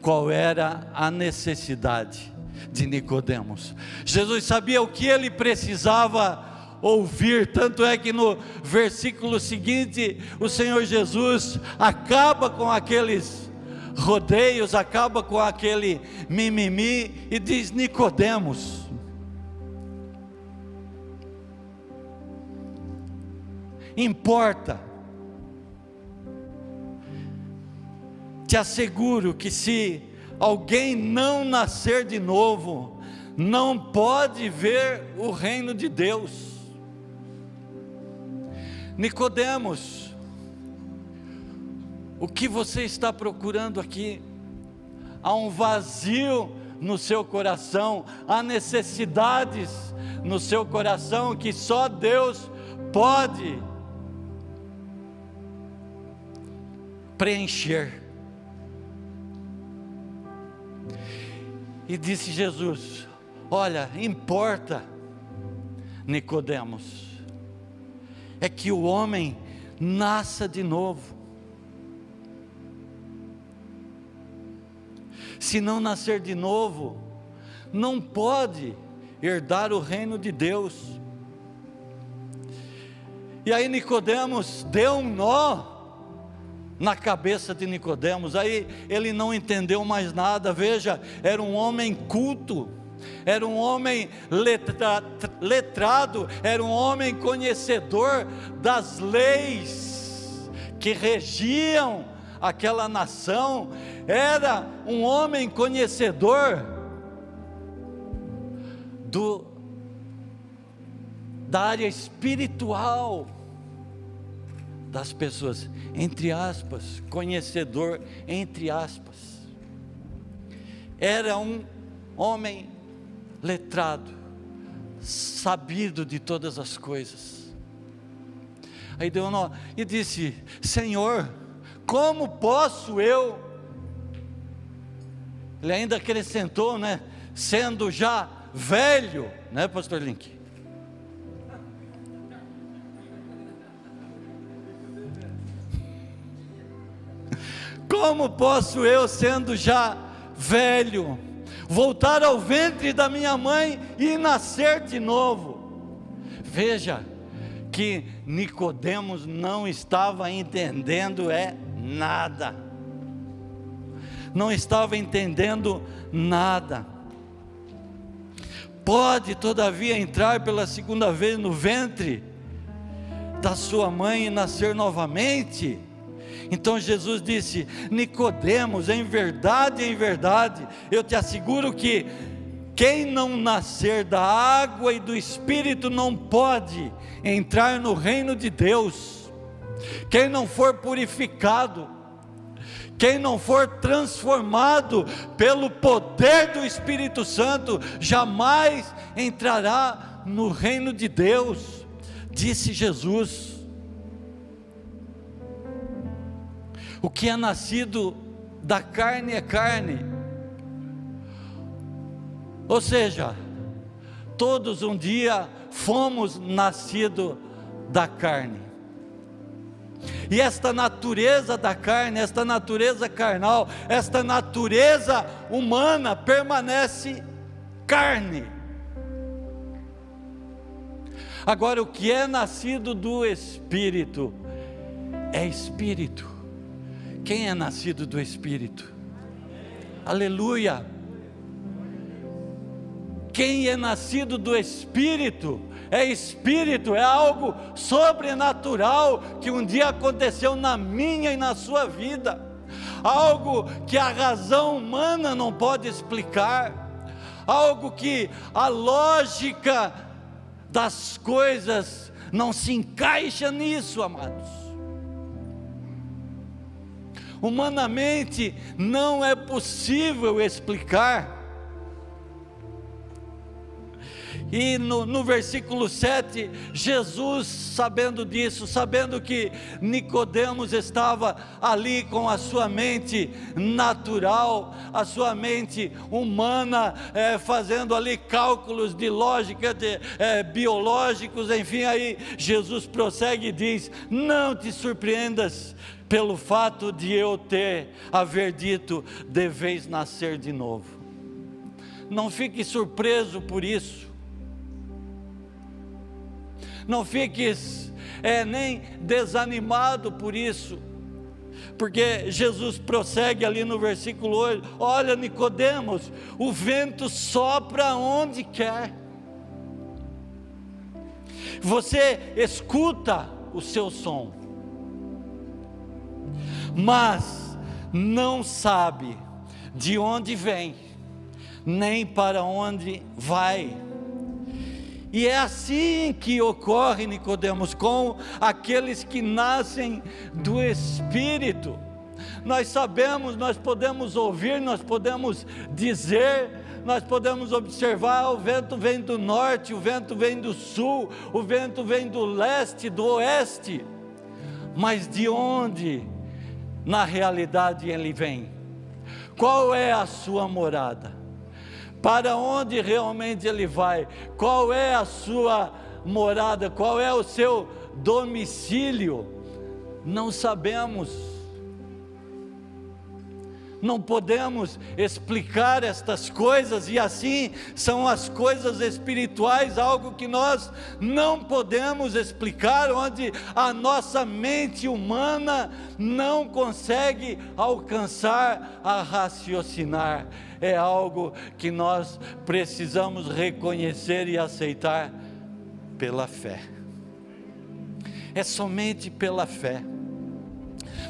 qual 0.00 0.30
era 0.30 0.88
a 0.94 1.10
necessidade 1.10 2.37
de 2.72 2.86
Nicodemos. 2.86 3.74
Jesus 4.04 4.44
sabia 4.44 4.82
o 4.82 4.88
que 4.88 5.06
ele 5.06 5.30
precisava 5.30 6.44
ouvir, 6.80 7.52
tanto 7.52 7.84
é 7.84 7.96
que 7.96 8.12
no 8.12 8.38
versículo 8.62 9.40
seguinte, 9.40 10.20
o 10.38 10.48
Senhor 10.48 10.84
Jesus 10.84 11.58
acaba 11.78 12.48
com 12.48 12.70
aqueles 12.70 13.50
rodeios, 13.96 14.74
acaba 14.74 15.22
com 15.22 15.38
aquele 15.38 16.00
mimimi 16.28 17.26
e 17.30 17.38
diz: 17.38 17.70
Nicodemos, 17.70 18.88
importa. 23.96 24.88
Te 28.46 28.56
asseguro 28.56 29.34
que 29.34 29.50
se 29.50 30.02
alguém 30.38 30.94
não 30.94 31.44
nascer 31.44 32.04
de 32.04 32.18
novo, 32.18 33.00
não 33.36 33.78
pode 33.78 34.48
ver 34.48 35.02
o 35.16 35.30
reino 35.30 35.74
de 35.74 35.88
Deus. 35.88 36.30
Nicodemos, 38.96 40.14
o 42.18 42.26
que 42.26 42.48
você 42.48 42.82
está 42.82 43.12
procurando 43.12 43.80
aqui? 43.80 44.20
Há 45.22 45.34
um 45.34 45.50
vazio 45.50 46.50
no 46.80 46.98
seu 46.98 47.24
coração, 47.24 48.04
há 48.26 48.42
necessidades 48.42 49.70
no 50.24 50.40
seu 50.40 50.66
coração 50.66 51.36
que 51.36 51.52
só 51.52 51.88
Deus 51.88 52.50
pode 52.92 53.62
preencher. 57.16 58.07
E 61.88 61.96
disse 61.96 62.30
Jesus: 62.30 63.08
Olha, 63.50 63.90
importa, 63.96 64.84
Nicodemos, 66.06 67.06
é 68.40 68.48
que 68.48 68.70
o 68.70 68.82
homem 68.82 69.38
nasça 69.80 70.46
de 70.46 70.62
novo. 70.62 71.16
Se 75.40 75.60
não 75.60 75.80
nascer 75.80 76.20
de 76.20 76.34
novo, 76.34 77.00
não 77.72 78.00
pode 78.00 78.76
herdar 79.22 79.72
o 79.72 79.78
reino 79.78 80.18
de 80.18 80.30
Deus. 80.30 80.74
E 83.46 83.52
aí 83.52 83.66
Nicodemos 83.66 84.64
deu 84.64 84.94
um 84.94 85.14
nó 85.14 85.77
na 86.78 86.94
cabeça 86.94 87.54
de 87.54 87.66
Nicodemos. 87.66 88.36
Aí 88.36 88.66
ele 88.88 89.12
não 89.12 89.32
entendeu 89.32 89.84
mais 89.84 90.12
nada. 90.12 90.52
Veja, 90.52 91.00
era 91.22 91.42
um 91.42 91.54
homem 91.54 91.94
culto, 91.94 92.68
era 93.24 93.46
um 93.46 93.56
homem 93.56 94.08
letra, 94.30 95.02
letrado, 95.40 96.28
era 96.42 96.62
um 96.62 96.70
homem 96.70 97.14
conhecedor 97.14 98.26
das 98.60 98.98
leis 98.98 100.50
que 100.78 100.92
regiam 100.92 102.04
aquela 102.40 102.88
nação, 102.88 103.70
era 104.06 104.66
um 104.86 105.02
homem 105.02 105.48
conhecedor 105.48 106.64
do 109.06 109.44
da 111.48 111.62
área 111.62 111.86
espiritual 111.86 113.26
das 114.90 115.12
pessoas, 115.12 115.68
entre 115.94 116.32
aspas, 116.32 117.02
conhecedor, 117.10 118.00
entre 118.26 118.70
aspas. 118.70 119.38
Era 120.98 121.36
um 121.36 121.64
homem 122.16 122.68
letrado, 123.42 124.10
sabido 125.00 126.04
de 126.04 126.18
todas 126.18 126.58
as 126.58 126.76
coisas. 126.76 127.54
Aí 128.98 129.10
deu 129.10 129.26
um 129.26 129.30
nó 129.30 129.50
e 129.76 129.84
disse: 129.84 130.34
Senhor, 130.60 131.28
como 131.86 132.28
posso 132.28 133.00
eu? 133.00 133.38
Ele 135.62 135.72
ainda 135.72 135.96
acrescentou, 135.96 136.78
né? 136.78 137.00
Sendo 137.34 137.90
já 137.90 138.28
velho, 138.52 139.30
né, 139.52 139.68
Pastor 139.68 140.02
Link? 140.02 140.37
Como 148.00 148.30
posso 148.30 148.86
eu, 148.86 149.08
sendo 149.08 149.56
já 149.56 149.96
velho, 150.36 151.18
voltar 151.68 152.22
ao 152.22 152.38
ventre 152.38 152.92
da 152.92 153.08
minha 153.08 153.36
mãe 153.36 153.80
e 153.98 154.16
nascer 154.16 154.82
de 154.82 155.00
novo? 155.00 155.58
Veja 156.44 157.04
que 157.72 158.04
Nicodemos 158.24 159.26
não 159.26 159.66
estava 159.66 160.30
entendendo 160.30 161.28
é 161.28 161.56
nada. 161.76 162.54
Não 164.32 164.52
estava 164.52 164.96
entendendo 164.96 165.82
nada. 166.12 166.86
Pode, 168.84 169.34
todavia, 169.34 169.98
entrar 169.98 170.44
pela 170.44 170.68
segunda 170.68 171.10
vez 171.10 171.36
no 171.36 171.50
ventre 171.50 172.22
da 173.42 173.56
sua 173.56 173.90
mãe 173.90 174.26
e 174.26 174.30
nascer 174.30 174.72
novamente? 174.72 175.87
Então 176.50 176.78
Jesus 176.78 177.20
disse: 177.22 177.66
Nicodemos, 177.90 178.88
em 178.88 179.04
verdade, 179.04 179.84
em 179.84 179.94
verdade, 179.94 180.66
eu 180.90 181.02
te 181.02 181.14
asseguro 181.14 181.72
que 181.72 182.06
quem 182.78 183.04
não 183.04 183.36
nascer 183.36 184.04
da 184.04 184.20
água 184.20 184.92
e 184.92 185.00
do 185.00 185.16
espírito 185.16 185.90
não 185.90 186.14
pode 186.14 186.92
entrar 187.24 187.80
no 187.80 187.92
reino 187.92 188.36
de 188.36 188.48
Deus. 188.48 189.30
Quem 190.08 190.28
não 190.28 190.46
for 190.46 190.74
purificado, 190.74 191.88
quem 192.96 193.18
não 193.18 193.38
for 193.38 193.66
transformado 193.66 195.04
pelo 195.36 195.70
poder 195.70 196.52
do 196.52 196.64
Espírito 196.64 197.24
Santo, 197.24 197.80
jamais 197.98 198.94
entrará 199.16 200.22
no 200.26 200.48
reino 200.48 200.92
de 200.92 201.08
Deus, 201.08 201.84
disse 202.30 202.72
Jesus. 202.72 203.57
O 207.00 207.08
que 207.08 207.28
é 207.28 207.36
nascido 207.36 208.16
da 208.62 208.82
carne 208.82 209.32
é 209.32 209.40
carne. 209.40 210.04
Ou 212.68 212.80
seja, 212.80 213.34
todos 214.36 214.82
um 214.82 214.96
dia 214.96 215.48
fomos 215.70 216.38
nascidos 216.38 217.36
da 217.88 218.06
carne. 218.06 218.60
E 220.30 220.40
esta 220.40 220.72
natureza 220.72 221.56
da 221.56 221.74
carne, 221.74 222.20
esta 222.20 222.44
natureza 222.44 223.08
carnal, 223.08 223.68
esta 223.88 224.22
natureza 224.22 225.26
humana 225.50 226.14
permanece 226.14 227.24
carne. 227.86 228.44
Agora, 231.46 231.80
o 231.80 231.86
que 231.86 232.12
é 232.12 232.26
nascido 232.26 232.94
do 232.94 233.24
Espírito 233.24 234.34
é 235.32 235.46
Espírito. 235.46 236.37
Quem 237.28 237.46
é 237.46 237.52
nascido 237.52 238.06
do 238.06 238.18
Espírito? 238.18 238.90
Aleluia! 240.02 240.82
quem 243.34 243.68
é 243.68 243.76
nascido 243.76 244.38
do 244.38 244.56
Espírito, 244.56 245.60
é 245.90 246.04
espírito, 246.04 246.94
é 246.94 247.04
algo 247.04 247.54
sobrenatural 247.74 249.20
que 249.42 249.50
um 249.50 249.64
dia 249.64 249.90
aconteceu 249.90 250.56
na 250.56 250.76
minha 250.78 251.30
e 251.30 251.36
na 251.36 251.54
sua 251.54 251.86
vida, 251.86 252.40
algo 253.04 253.64
que 253.86 253.98
a 253.98 254.08
razão 254.08 254.78
humana 254.78 255.34
não 255.34 255.52
pode 255.52 255.86
explicar, 255.86 256.90
algo 257.46 257.92
que 257.92 258.28
a 258.54 258.68
lógica 258.68 259.92
das 260.70 261.18
coisas 261.18 262.10
não 262.32 262.54
se 262.54 262.72
encaixa 262.72 263.52
nisso, 263.52 264.02
amados. 264.02 264.57
Humanamente 267.40 268.54
não 268.76 269.24
é 269.24 269.34
possível 269.34 270.40
explicar. 270.40 271.38
E 274.50 274.78
no, 274.78 275.04
no, 275.04 275.22
versículo 275.22 275.88
7, 275.88 276.50
Jesus, 276.72 277.46
sabendo 277.46 278.24
disso, 278.24 278.66
sabendo 278.66 279.20
que 279.20 279.52
Nicodemos 279.80 280.72
estava 280.72 281.36
ali 281.60 282.04
com 282.04 282.28
a 282.28 282.38
sua 282.38 282.66
mente 282.66 283.30
natural, 283.54 284.74
a 284.92 285.04
sua 285.04 285.34
mente 285.34 285.92
humana, 286.10 286.94
é, 287.12 287.36
fazendo 287.36 287.94
ali 287.94 288.16
cálculos 288.16 288.94
de 288.94 289.10
lógica, 289.10 289.74
de, 289.74 290.00
é, 290.18 290.42
biológicos, 290.42 291.50
enfim, 291.50 291.84
aí 291.84 292.16
Jesus 292.38 292.86
prossegue 292.86 293.48
e 293.48 293.52
diz: 293.52 293.90
Não 294.08 294.56
te 294.56 294.72
surpreendas 294.72 295.76
pelo 296.08 296.36
fato 296.36 296.92
de 296.92 297.12
eu 297.12 297.36
ter 297.36 297.88
haver 298.10 298.52
dito, 298.52 299.04
deveis 299.28 299.86
nascer 299.86 300.38
de 300.38 300.52
novo. 300.52 300.98
Não 302.08 302.30
fique 302.30 302.64
surpreso 302.64 303.40
por 303.40 303.62
isso 303.64 304.08
não 306.88 307.04
fiques 307.04 307.92
é, 308.22 308.46
nem 308.46 308.80
desanimado 309.02 310.10
por 310.10 310.34
isso, 310.34 310.78
porque 311.76 312.30
Jesus 312.30 312.78
prossegue 312.78 313.44
ali 313.44 313.62
no 313.62 313.78
versículo 313.78 314.38
8: 314.38 314.76
Olha, 314.80 315.14
Nicodemos, 315.14 316.10
o 316.38 316.50
vento 316.50 317.10
sopra 317.10 317.94
onde 317.94 318.42
quer. 318.42 318.94
Você 321.60 322.32
escuta 322.36 323.28
o 323.52 323.60
seu 323.60 323.90
som, 323.90 324.32
mas 326.78 327.58
não 327.92 328.44
sabe 328.44 329.18
de 329.74 329.98
onde 329.98 330.36
vem, 330.36 330.76
nem 331.66 332.06
para 332.06 332.44
onde 332.44 333.02
vai. 333.16 333.76
E 335.12 335.26
é 335.26 335.38
assim 335.38 336.14
que 336.20 336.40
ocorre, 336.40 337.04
Nicodemos, 337.04 337.74
com 337.74 338.16
aqueles 338.40 339.02
que 339.02 339.20
nascem 339.20 340.00
do 340.32 340.62
Espírito. 340.62 341.76
Nós 342.44 342.68
sabemos, 342.68 343.34
nós 343.34 343.56
podemos 343.56 344.14
ouvir, 344.14 344.60
nós 344.60 344.80
podemos 344.80 345.44
dizer, 345.72 346.48
nós 346.84 347.02
podemos 347.02 347.52
observar: 347.52 348.30
o 348.30 348.36
vento 348.36 348.76
vem 348.76 349.00
do 349.00 349.18
norte, 349.18 349.74
o 349.74 349.80
vento 349.80 350.14
vem 350.14 350.40
do 350.40 350.52
sul, 350.52 351.10
o 351.32 351.42
vento 351.42 351.82
vem 351.82 352.06
do 352.06 352.24
leste, 352.24 352.88
do 352.88 353.04
oeste. 353.04 353.84
Mas 354.76 355.08
de 355.08 355.28
onde, 355.28 356.06
na 356.84 357.04
realidade, 357.04 357.90
ele 357.90 358.12
vem? 358.12 358.50
Qual 359.36 359.74
é 359.74 359.92
a 359.92 360.06
sua 360.06 360.48
morada? 360.48 361.18
para 362.02 362.36
onde 362.36 362.80
realmente 362.80 363.46
ele 363.46 363.66
vai, 363.66 364.06
qual 364.36 364.72
é 364.72 364.94
a 364.94 365.04
sua 365.04 365.72
morada, 366.04 366.70
qual 366.70 367.00
é 367.00 367.12
o 367.12 367.22
seu 367.22 367.68
domicílio, 367.96 369.26
não 370.04 370.30
sabemos. 370.30 371.37
Não 373.80 374.00
podemos 374.00 374.78
explicar 374.96 375.84
estas 375.84 376.28
coisas, 376.28 376.88
e 376.88 376.98
assim 376.98 377.52
são 377.74 378.08
as 378.08 378.28
coisas 378.28 378.80
espirituais, 378.80 379.78
algo 379.78 380.12
que 380.12 380.26
nós 380.26 380.70
não 381.00 381.42
podemos 381.42 382.14
explicar, 382.14 382.90
onde 382.92 383.32
a 383.54 383.72
nossa 383.72 384.24
mente 384.24 384.88
humana 384.88 385.70
não 385.98 386.48
consegue 386.48 387.38
alcançar 387.56 388.80
a 388.82 389.02
raciocinar 389.02 390.26
é 390.60 390.76
algo 390.76 391.32
que 391.56 391.70
nós 391.70 392.18
precisamos 392.44 393.28
reconhecer 393.28 394.28
e 394.28 394.36
aceitar 394.36 395.12
pela 395.96 396.26
fé. 396.26 396.60
É 398.34 398.42
somente 398.42 399.10
pela 399.10 399.46
fé. 399.46 399.82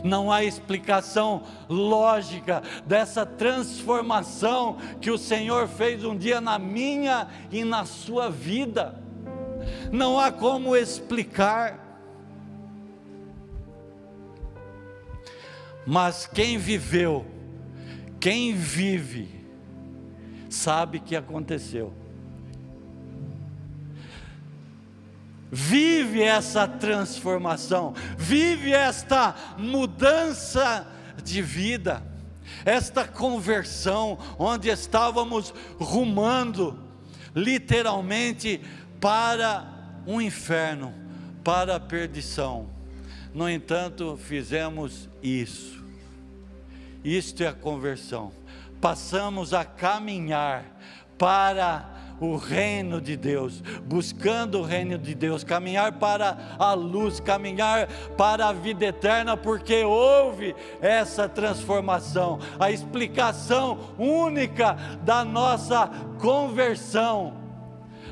Não 0.05 0.31
há 0.31 0.45
explicação 0.45 1.43
lógica 1.69 2.63
dessa 2.87 3.27
transformação 3.27 4.77
que 5.01 5.11
o 5.11 5.19
Senhor 5.19 5.69
fez 5.69 6.05
um 6.05 6.17
dia 6.17 6.41
na 6.41 6.59
minha 6.59 7.29
e 7.51 7.65
na 7.65 7.85
sua 7.85 8.31
vida. 8.31 9.03
Não 9.91 10.19
há 10.19 10.31
como 10.31 10.77
explicar. 10.77 11.87
Mas 15.87 16.27
quem 16.27 16.59
viveu, 16.59 17.25
quem 18.21 18.55
vive, 18.55 19.47
sabe 20.51 21.01
que 21.01 21.17
aconteceu. 21.17 21.98
Vive 25.51 26.23
essa 26.23 26.69
transformação, 26.69 27.95
vive 28.17 28.73
esta 28.73 29.35
mudança 29.57 30.87
de 31.23 31.41
vida, 31.41 32.03
esta 32.65 33.07
conversão, 33.07 34.19
onde 34.39 34.69
estávamos 34.69 35.55
rumando, 35.79 36.79
literalmente, 37.35 38.61
para 39.01 39.67
um 40.07 40.21
inferno, 40.21 40.93
para 41.43 41.77
a 41.77 41.81
perdição. 41.81 42.69
No 43.33 43.49
entanto, 43.49 44.19
fizemos 44.23 45.09
isso. 45.23 45.83
Isto 47.03 47.43
é 47.43 47.49
a 47.49 47.53
conversão 47.53 48.33
passamos 48.81 49.53
a 49.53 49.65
caminhar 49.65 50.65
para 51.17 51.89
o 52.21 52.37
reino 52.37 53.01
de 53.01 53.17
Deus, 53.17 53.63
buscando 53.85 54.59
o 54.59 54.63
reino 54.63 54.99
de 54.99 55.15
Deus, 55.15 55.45
caminhar 55.45 55.99
para 55.99 56.57
a 56.59 56.73
luz, 56.73 57.21
caminhar 57.21 57.89
para 58.17 58.49
a 58.49 58.53
vida 58.53 58.87
eterna, 58.87 59.37
porque 59.37 59.85
houve 59.85 60.55
essa 60.81 61.29
transformação, 61.29 62.39
a 62.59 62.71
explicação 62.71 63.79
única 63.99 64.75
da 65.03 65.25
nossa 65.25 65.89
conversão 66.19 67.49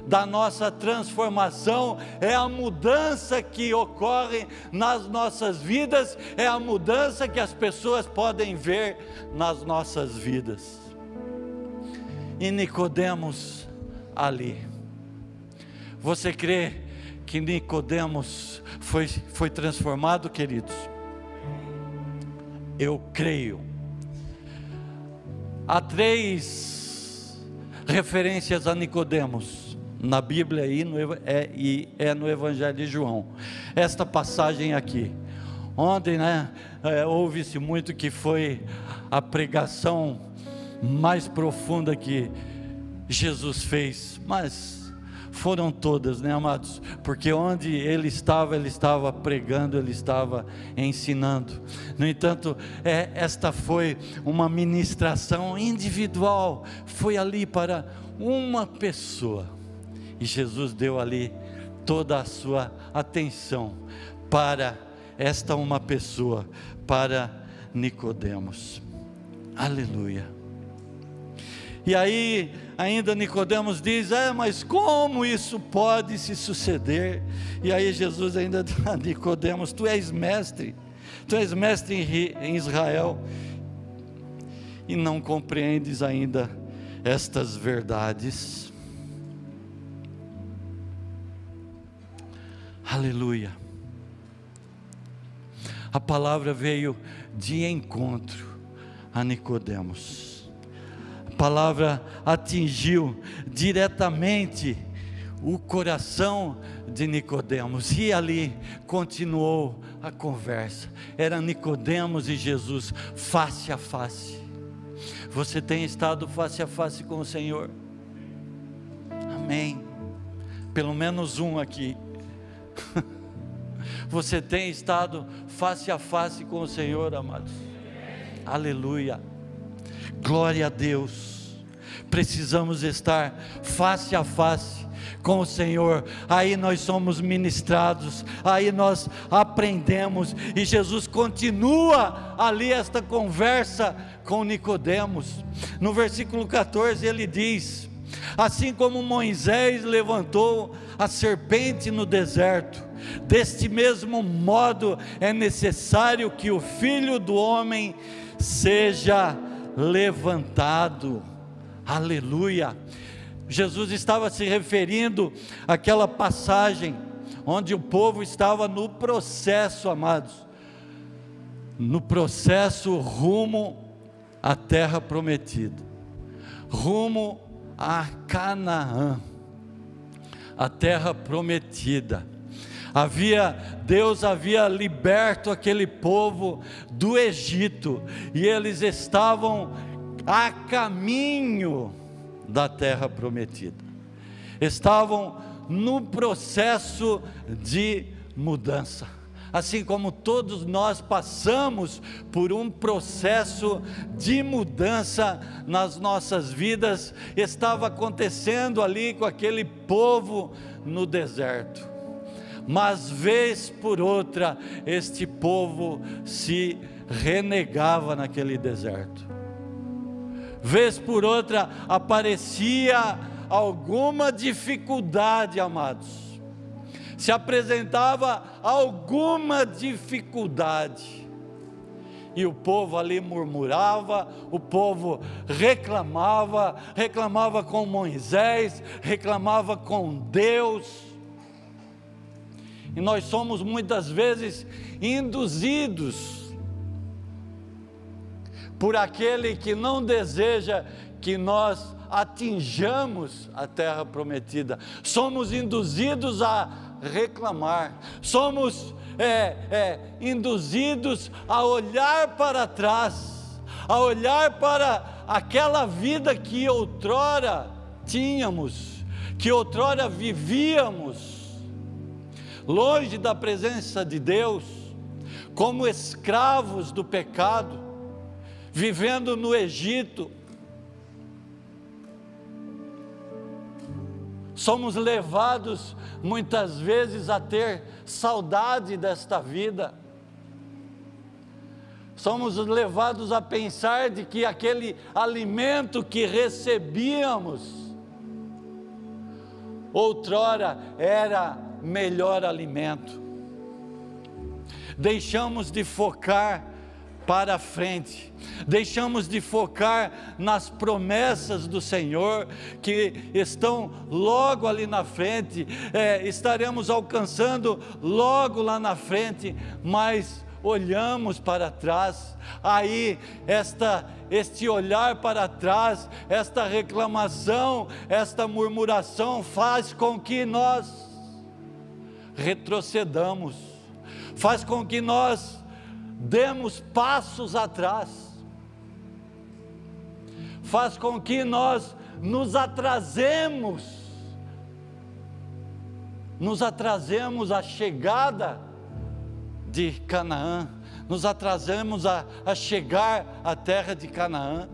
da 0.06 0.24
nossa 0.24 0.70
transformação, 0.70 1.98
é 2.20 2.32
a 2.32 2.48
mudança 2.48 3.42
que 3.42 3.74
ocorre 3.74 4.46
nas 4.70 5.08
nossas 5.08 5.60
vidas, 5.60 6.16
é 6.36 6.46
a 6.46 6.60
mudança 6.60 7.26
que 7.26 7.40
as 7.40 7.52
pessoas 7.52 8.06
podem 8.06 8.54
ver 8.54 8.96
nas 9.34 9.64
nossas 9.64 10.16
vidas. 10.16 10.80
E 12.38 12.50
Nicodemos 12.50 13.66
ali. 14.16 14.66
Você 16.00 16.32
crê 16.32 16.72
que 17.26 17.40
Nicodemos 17.40 18.62
foi, 18.80 19.06
foi 19.06 19.50
transformado, 19.50 20.30
queridos? 20.30 20.74
Eu 22.78 23.00
creio. 23.12 23.60
Há 25.68 25.80
três 25.80 27.44
referências 27.86 28.66
a 28.66 28.74
Nicodemos 28.74 29.76
na 30.00 30.20
Bíblia 30.20 30.66
e, 30.66 30.84
no, 30.84 31.14
é, 31.24 31.50
e 31.54 31.88
é 31.98 32.14
no 32.14 32.28
Evangelho 32.28 32.76
de 32.76 32.86
João. 32.86 33.26
Esta 33.74 34.06
passagem 34.06 34.74
aqui. 34.74 35.12
Ontem, 35.76 36.16
né, 36.16 36.48
é, 36.82 37.04
ouve-se 37.04 37.58
muito 37.58 37.94
que 37.94 38.10
foi 38.10 38.62
a 39.10 39.20
pregação 39.20 40.20
mais 40.82 41.28
profunda 41.28 41.94
que 41.96 42.30
Jesus 43.08 43.62
fez, 43.62 44.20
mas 44.26 44.92
foram 45.30 45.70
todas, 45.70 46.20
né, 46.20 46.32
amados? 46.32 46.80
Porque 47.04 47.32
onde 47.32 47.74
ele 47.74 48.08
estava, 48.08 48.56
ele 48.56 48.68
estava 48.68 49.12
pregando, 49.12 49.76
ele 49.76 49.92
estava 49.92 50.46
ensinando. 50.76 51.62
No 51.98 52.06
entanto, 52.06 52.56
é, 52.82 53.10
esta 53.14 53.52
foi 53.52 53.96
uma 54.24 54.48
ministração 54.48 55.56
individual, 55.58 56.64
foi 56.86 57.16
ali 57.16 57.46
para 57.46 57.86
uma 58.18 58.66
pessoa. 58.66 59.46
E 60.18 60.24
Jesus 60.24 60.72
deu 60.72 60.98
ali 60.98 61.32
toda 61.84 62.18
a 62.18 62.24
sua 62.24 62.72
atenção 62.92 63.74
para 64.30 64.76
esta 65.18 65.54
uma 65.54 65.78
pessoa, 65.78 66.46
para 66.86 67.30
Nicodemos. 67.74 68.82
Aleluia. 69.54 70.35
E 71.86 71.94
aí, 71.94 72.52
ainda 72.76 73.14
Nicodemos 73.14 73.80
diz: 73.80 74.10
"É, 74.10 74.32
mas 74.32 74.64
como 74.64 75.24
isso 75.24 75.60
pode 75.60 76.18
se 76.18 76.34
suceder?" 76.34 77.22
E 77.62 77.72
aí 77.72 77.92
Jesus 77.92 78.36
ainda 78.36 78.64
Nicodemos: 79.00 79.72
"Tu 79.72 79.86
és 79.86 80.10
mestre, 80.10 80.74
tu 81.28 81.36
és 81.36 81.52
mestre 81.52 82.34
em 82.40 82.56
Israel 82.56 83.22
e 84.88 84.96
não 84.96 85.20
compreendes 85.20 86.02
ainda 86.02 86.50
estas 87.04 87.56
verdades?" 87.56 88.72
Aleluia. 92.84 93.52
A 95.92 96.00
palavra 96.00 96.52
veio 96.52 96.96
de 97.36 97.64
encontro 97.64 98.58
a 99.14 99.22
Nicodemos. 99.22 100.25
Palavra 101.36 102.02
atingiu 102.24 103.20
diretamente 103.46 104.76
o 105.42 105.58
coração 105.58 106.56
de 106.88 107.06
Nicodemos 107.06 107.96
e 107.96 108.12
ali 108.12 108.56
continuou 108.86 109.80
a 110.02 110.10
conversa. 110.10 110.88
Era 111.18 111.40
Nicodemos 111.40 112.28
e 112.28 112.36
Jesus 112.36 112.92
face 113.14 113.70
a 113.70 113.76
face. 113.76 114.40
Você 115.30 115.60
tem 115.60 115.84
estado 115.84 116.26
face 116.26 116.62
a 116.62 116.66
face 116.66 117.04
com 117.04 117.18
o 117.18 117.24
Senhor? 117.24 117.70
Amém. 119.34 119.84
Pelo 120.72 120.94
menos 120.94 121.38
um 121.38 121.58
aqui. 121.58 121.96
Você 124.08 124.40
tem 124.40 124.70
estado 124.70 125.26
face 125.48 125.90
a 125.90 125.98
face 125.98 126.44
com 126.44 126.60
o 126.60 126.68
Senhor, 126.68 127.14
amados? 127.14 127.52
Aleluia. 128.44 129.20
Glória 130.22 130.66
a 130.66 130.70
Deus. 130.70 131.56
Precisamos 132.10 132.82
estar 132.82 133.34
face 133.62 134.14
a 134.14 134.24
face 134.24 134.86
com 135.22 135.40
o 135.40 135.46
Senhor, 135.46 136.04
aí 136.28 136.56
nós 136.56 136.80
somos 136.80 137.20
ministrados, 137.20 138.24
aí 138.44 138.70
nós 138.70 139.08
aprendemos, 139.28 140.34
e 140.54 140.64
Jesus 140.64 141.06
continua 141.06 142.34
ali 142.38 142.72
esta 142.72 143.02
conversa 143.02 143.96
com 144.24 144.44
Nicodemos. 144.44 145.44
No 145.80 145.92
versículo 145.92 146.46
14 146.46 147.04
ele 147.04 147.26
diz: 147.26 147.88
Assim 148.36 148.72
como 148.72 149.02
Moisés 149.02 149.84
levantou 149.84 150.74
a 150.98 151.08
serpente 151.08 151.90
no 151.90 152.06
deserto, 152.06 152.82
deste 153.24 153.68
mesmo 153.68 154.22
modo 154.22 154.98
é 155.20 155.32
necessário 155.32 156.30
que 156.30 156.50
o 156.50 156.60
filho 156.60 157.18
do 157.18 157.34
homem 157.34 157.94
seja 158.38 159.36
levantado. 159.76 161.22
Aleluia. 161.84 162.76
Jesus 163.48 163.92
estava 163.92 164.30
se 164.30 164.44
referindo 164.44 165.32
àquela 165.68 166.08
passagem 166.08 166.96
onde 167.44 167.74
o 167.74 167.78
povo 167.78 168.22
estava 168.22 168.66
no 168.66 168.88
processo, 168.88 169.88
amados, 169.88 170.44
no 171.78 172.00
processo 172.00 172.96
rumo 172.96 173.94
à 174.42 174.56
terra 174.56 175.00
prometida, 175.00 175.82
rumo 176.68 177.40
a 177.78 178.06
Canaã, 178.26 179.20
a 180.56 180.68
terra 180.68 181.14
prometida. 181.14 182.26
Havia 182.96 183.54
Deus 183.84 184.24
havia 184.24 184.66
liberto 184.68 185.50
aquele 185.50 185.86
povo 185.86 186.62
do 186.90 187.18
Egito 187.18 188.02
e 188.34 188.46
eles 188.46 188.80
estavam 188.80 189.70
a 190.26 190.50
caminho 190.50 191.92
da 192.48 192.70
terra 192.70 193.06
prometida. 193.06 193.84
Estavam 194.58 195.36
no 195.68 196.00
processo 196.00 197.20
de 197.46 198.06
mudança 198.34 199.06
assim 199.52 199.84
como 199.84 200.10
todos 200.10 200.66
nós 200.66 201.00
passamos 201.00 202.02
por 202.30 202.52
um 202.52 202.70
processo 202.70 203.80
de 204.16 204.42
mudança 204.42 205.40
nas 205.66 205.96
nossas 205.98 206.52
vidas, 206.52 207.14
estava 207.34 207.86
acontecendo 207.86 208.82
ali 208.82 209.14
com 209.14 209.24
aquele 209.24 209.64
povo 209.64 210.52
no 210.84 211.06
deserto. 211.06 211.95
Mas 212.66 213.10
vez 213.10 213.70
por 213.70 214.00
outra, 214.00 214.58
este 214.84 215.26
povo 215.26 216.00
se 216.24 216.78
renegava 217.08 218.16
naquele 218.16 218.58
deserto. 218.58 219.26
Vez 220.62 220.98
por 220.98 221.24
outra 221.24 221.70
aparecia 221.88 223.18
alguma 223.48 224.32
dificuldade, 224.32 225.60
amados 225.60 226.26
se 227.16 227.32
apresentava 227.32 228.42
alguma 228.62 229.64
dificuldade. 229.64 231.26
E 232.34 232.44
o 232.44 232.52
povo 232.52 232.98
ali 232.98 233.18
murmurava, 233.18 234.28
o 234.50 234.60
povo 234.60 235.20
reclamava, 235.46 236.76
reclamava 236.94 237.64
com 237.64 237.86
Moisés, 237.86 238.82
reclamava 239.00 239.74
com 239.74 240.14
Deus. 240.14 241.05
E 242.96 243.00
nós 243.00 243.24
somos 243.24 243.62
muitas 243.62 244.08
vezes 244.08 244.66
induzidos 245.02 246.54
por 248.78 248.96
aquele 248.96 249.54
que 249.54 249.74
não 249.74 250.02
deseja 250.02 250.82
que 251.20 251.36
nós 251.36 251.94
atinjamos 252.10 253.50
a 253.54 253.66
terra 253.66 254.04
prometida. 254.04 254.78
Somos 255.02 255.52
induzidos 255.52 256.40
a 256.40 256.70
reclamar, 257.02 258.00
somos 258.22 258.94
é, 259.18 259.56
é, 259.70 260.00
induzidos 260.18 261.30
a 261.46 261.64
olhar 261.64 262.36
para 262.36 262.66
trás, 262.66 263.60
a 263.86 263.98
olhar 263.98 264.58
para 264.58 265.24
aquela 265.28 265.84
vida 265.84 266.34
que 266.34 266.66
outrora 266.66 267.70
tínhamos, 268.06 269.04
que 269.38 269.52
outrora 269.52 270.08
vivíamos, 270.08 271.35
longe 272.66 273.16
da 273.16 273.34
presença 273.34 274.04
de 274.04 274.18
Deus, 274.18 274.64
como 275.54 275.86
escravos 275.86 276.92
do 276.92 277.04
pecado, 277.04 277.78
vivendo 278.72 279.36
no 279.36 279.54
Egito, 279.54 280.30
somos 284.54 284.96
levados 284.96 285.96
muitas 286.22 286.78
vezes 286.78 287.28
a 287.28 287.38
ter 287.38 287.84
saudade 288.04 288.96
desta 288.96 289.40
vida. 289.40 289.94
Somos 292.16 292.56
levados 292.56 293.30
a 293.30 293.42
pensar 293.42 294.08
de 294.08 294.24
que 294.24 294.46
aquele 294.46 294.96
alimento 295.14 296.02
que 296.02 296.24
recebíamos 296.24 297.94
outrora 299.92 300.78
era 300.98 301.65
melhor 301.86 302.44
alimento. 302.44 303.22
Deixamos 304.98 305.70
de 305.70 305.84
focar 305.84 306.72
para 307.24 307.58
frente, 307.58 308.32
deixamos 308.66 309.28
de 309.28 309.40
focar 309.40 310.36
nas 310.38 310.70
promessas 310.70 311.66
do 311.66 311.80
Senhor 311.80 312.46
que 312.80 313.30
estão 313.34 313.90
logo 314.08 314.66
ali 314.66 314.86
na 314.86 315.04
frente, 315.04 315.66
é, 315.92 316.26
estaremos 316.26 316.88
alcançando 316.88 317.80
logo 318.00 318.62
lá 318.62 318.78
na 318.78 318.94
frente, 318.94 319.56
mas 319.82 320.44
olhamos 320.62 321.40
para 321.40 321.68
trás, 321.68 322.36
aí 322.62 323.18
esta 323.46 324.06
este 324.30 324.68
olhar 324.68 325.16
para 325.16 325.46
trás, 325.46 326.08
esta 326.28 326.64
reclamação, 326.66 327.86
esta 328.08 328.48
murmuração 328.48 329.42
faz 329.42 329.92
com 329.92 330.18
que 330.18 330.44
nós 330.44 331.05
retrocedamos, 332.36 333.56
faz 334.36 334.62
com 334.62 334.86
que 334.86 335.00
nós 335.00 335.58
demos 336.18 336.80
passos 336.92 337.56
atrás, 337.56 338.36
faz 340.62 340.98
com 340.98 341.20
que 341.20 341.42
nós 341.42 341.96
nos 342.20 342.54
atrasemos, 342.54 343.82
nos 346.38 346.60
atrasemos 346.62 347.50
a 347.50 347.62
chegada 347.62 348.60
de 349.70 349.92
Canaã, 350.06 350.68
nos 351.08 351.24
atrasemos 351.24 352.04
a, 352.04 352.26
a 352.44 352.54
chegar 352.54 353.40
à 353.42 353.56
terra 353.56 353.94
de 353.94 354.08
Canaã. 354.08 354.68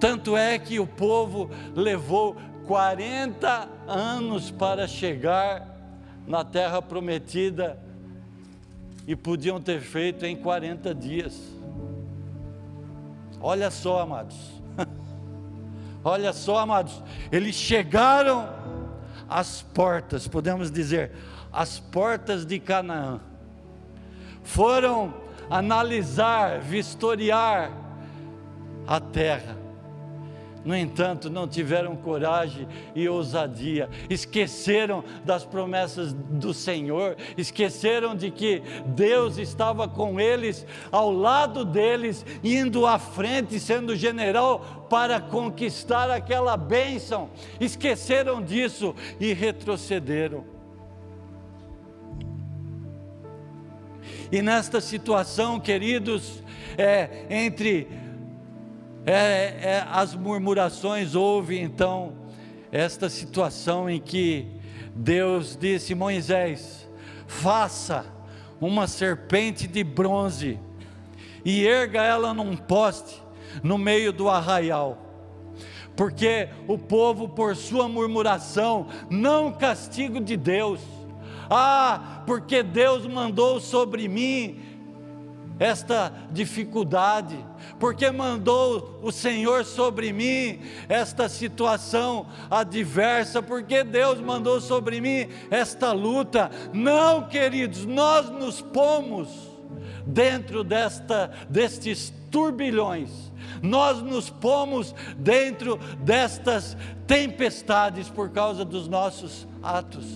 Tanto 0.00 0.34
é 0.34 0.58
que 0.58 0.80
o 0.80 0.86
povo 0.86 1.50
levou 1.74 2.36
40 2.66 3.68
anos 3.90 4.50
para 4.50 4.86
chegar 4.86 5.66
na 6.26 6.44
terra 6.44 6.80
prometida 6.80 7.78
e 9.06 9.16
podiam 9.16 9.60
ter 9.60 9.80
feito 9.80 10.24
em 10.24 10.36
40 10.36 10.94
dias. 10.94 11.40
Olha 13.40 13.70
só, 13.70 14.00
amados. 14.00 14.36
Olha 16.04 16.32
só, 16.32 16.58
amados. 16.58 17.02
Eles 17.32 17.54
chegaram 17.54 18.48
às 19.28 19.62
portas, 19.62 20.28
podemos 20.28 20.70
dizer, 20.70 21.12
às 21.52 21.78
portas 21.78 22.46
de 22.46 22.58
Canaã. 22.58 23.20
Foram 24.42 25.14
analisar, 25.48 26.60
vistoriar 26.60 27.72
a 28.86 29.00
terra. 29.00 29.59
No 30.64 30.76
entanto, 30.76 31.30
não 31.30 31.48
tiveram 31.48 31.96
coragem 31.96 32.68
e 32.94 33.08
ousadia, 33.08 33.88
esqueceram 34.10 35.02
das 35.24 35.44
promessas 35.44 36.12
do 36.12 36.52
Senhor, 36.52 37.16
esqueceram 37.36 38.14
de 38.14 38.30
que 38.30 38.62
Deus 38.86 39.38
estava 39.38 39.88
com 39.88 40.20
eles, 40.20 40.66
ao 40.92 41.10
lado 41.10 41.64
deles, 41.64 42.26
indo 42.44 42.86
à 42.86 42.98
frente, 42.98 43.58
sendo 43.58 43.96
general 43.96 44.86
para 44.90 45.18
conquistar 45.18 46.10
aquela 46.10 46.56
bênção. 46.58 47.30
Esqueceram 47.58 48.42
disso 48.42 48.94
e 49.18 49.32
retrocederam. 49.32 50.44
E 54.30 54.42
nesta 54.42 54.80
situação, 54.80 55.58
queridos, 55.58 56.42
é, 56.76 57.26
entre 57.30 57.88
é, 59.06 59.12
é, 59.12 59.86
as 59.90 60.14
murmurações, 60.14 61.14
houve 61.14 61.58
então 61.58 62.12
esta 62.70 63.08
situação 63.08 63.88
em 63.88 64.00
que 64.00 64.46
Deus 64.94 65.56
disse: 65.56 65.94
Moisés, 65.94 66.88
faça 67.26 68.04
uma 68.60 68.86
serpente 68.86 69.66
de 69.66 69.82
bronze 69.82 70.60
e 71.44 71.66
erga 71.66 72.02
ela 72.02 72.34
num 72.34 72.56
poste 72.56 73.22
no 73.62 73.78
meio 73.78 74.12
do 74.12 74.28
arraial. 74.28 74.98
Porque 75.96 76.48
o 76.66 76.78
povo, 76.78 77.28
por 77.28 77.56
sua 77.56 77.88
murmuração, 77.88 78.86
não 79.10 79.52
castigo 79.52 80.20
de 80.20 80.36
Deus. 80.36 80.80
Ah, 81.48 82.22
porque 82.26 82.62
Deus 82.62 83.06
mandou 83.06 83.60
sobre 83.60 84.08
mim 84.08 84.60
esta 85.58 86.12
dificuldade, 86.30 87.36
porque 87.78 88.10
mandou 88.10 88.98
o 89.02 89.10
Senhor 89.10 89.64
sobre 89.64 90.12
mim 90.12 90.60
esta 90.88 91.28
situação 91.28 92.26
adversa, 92.50 93.42
porque 93.42 93.82
Deus 93.84 94.20
mandou 94.20 94.60
sobre 94.60 95.00
mim 95.00 95.28
esta 95.50 95.92
luta. 95.92 96.50
Não, 96.72 97.28
queridos, 97.28 97.84
nós 97.84 98.28
nos 98.30 98.60
pomos 98.60 99.28
dentro 100.06 100.64
desta 100.64 101.30
destes 101.48 102.12
turbilhões. 102.30 103.30
Nós 103.62 104.00
nos 104.00 104.30
pomos 104.30 104.94
dentro 105.16 105.76
destas 105.98 106.76
tempestades 107.06 108.08
por 108.08 108.30
causa 108.30 108.64
dos 108.64 108.88
nossos 108.88 109.46
atos. 109.62 110.06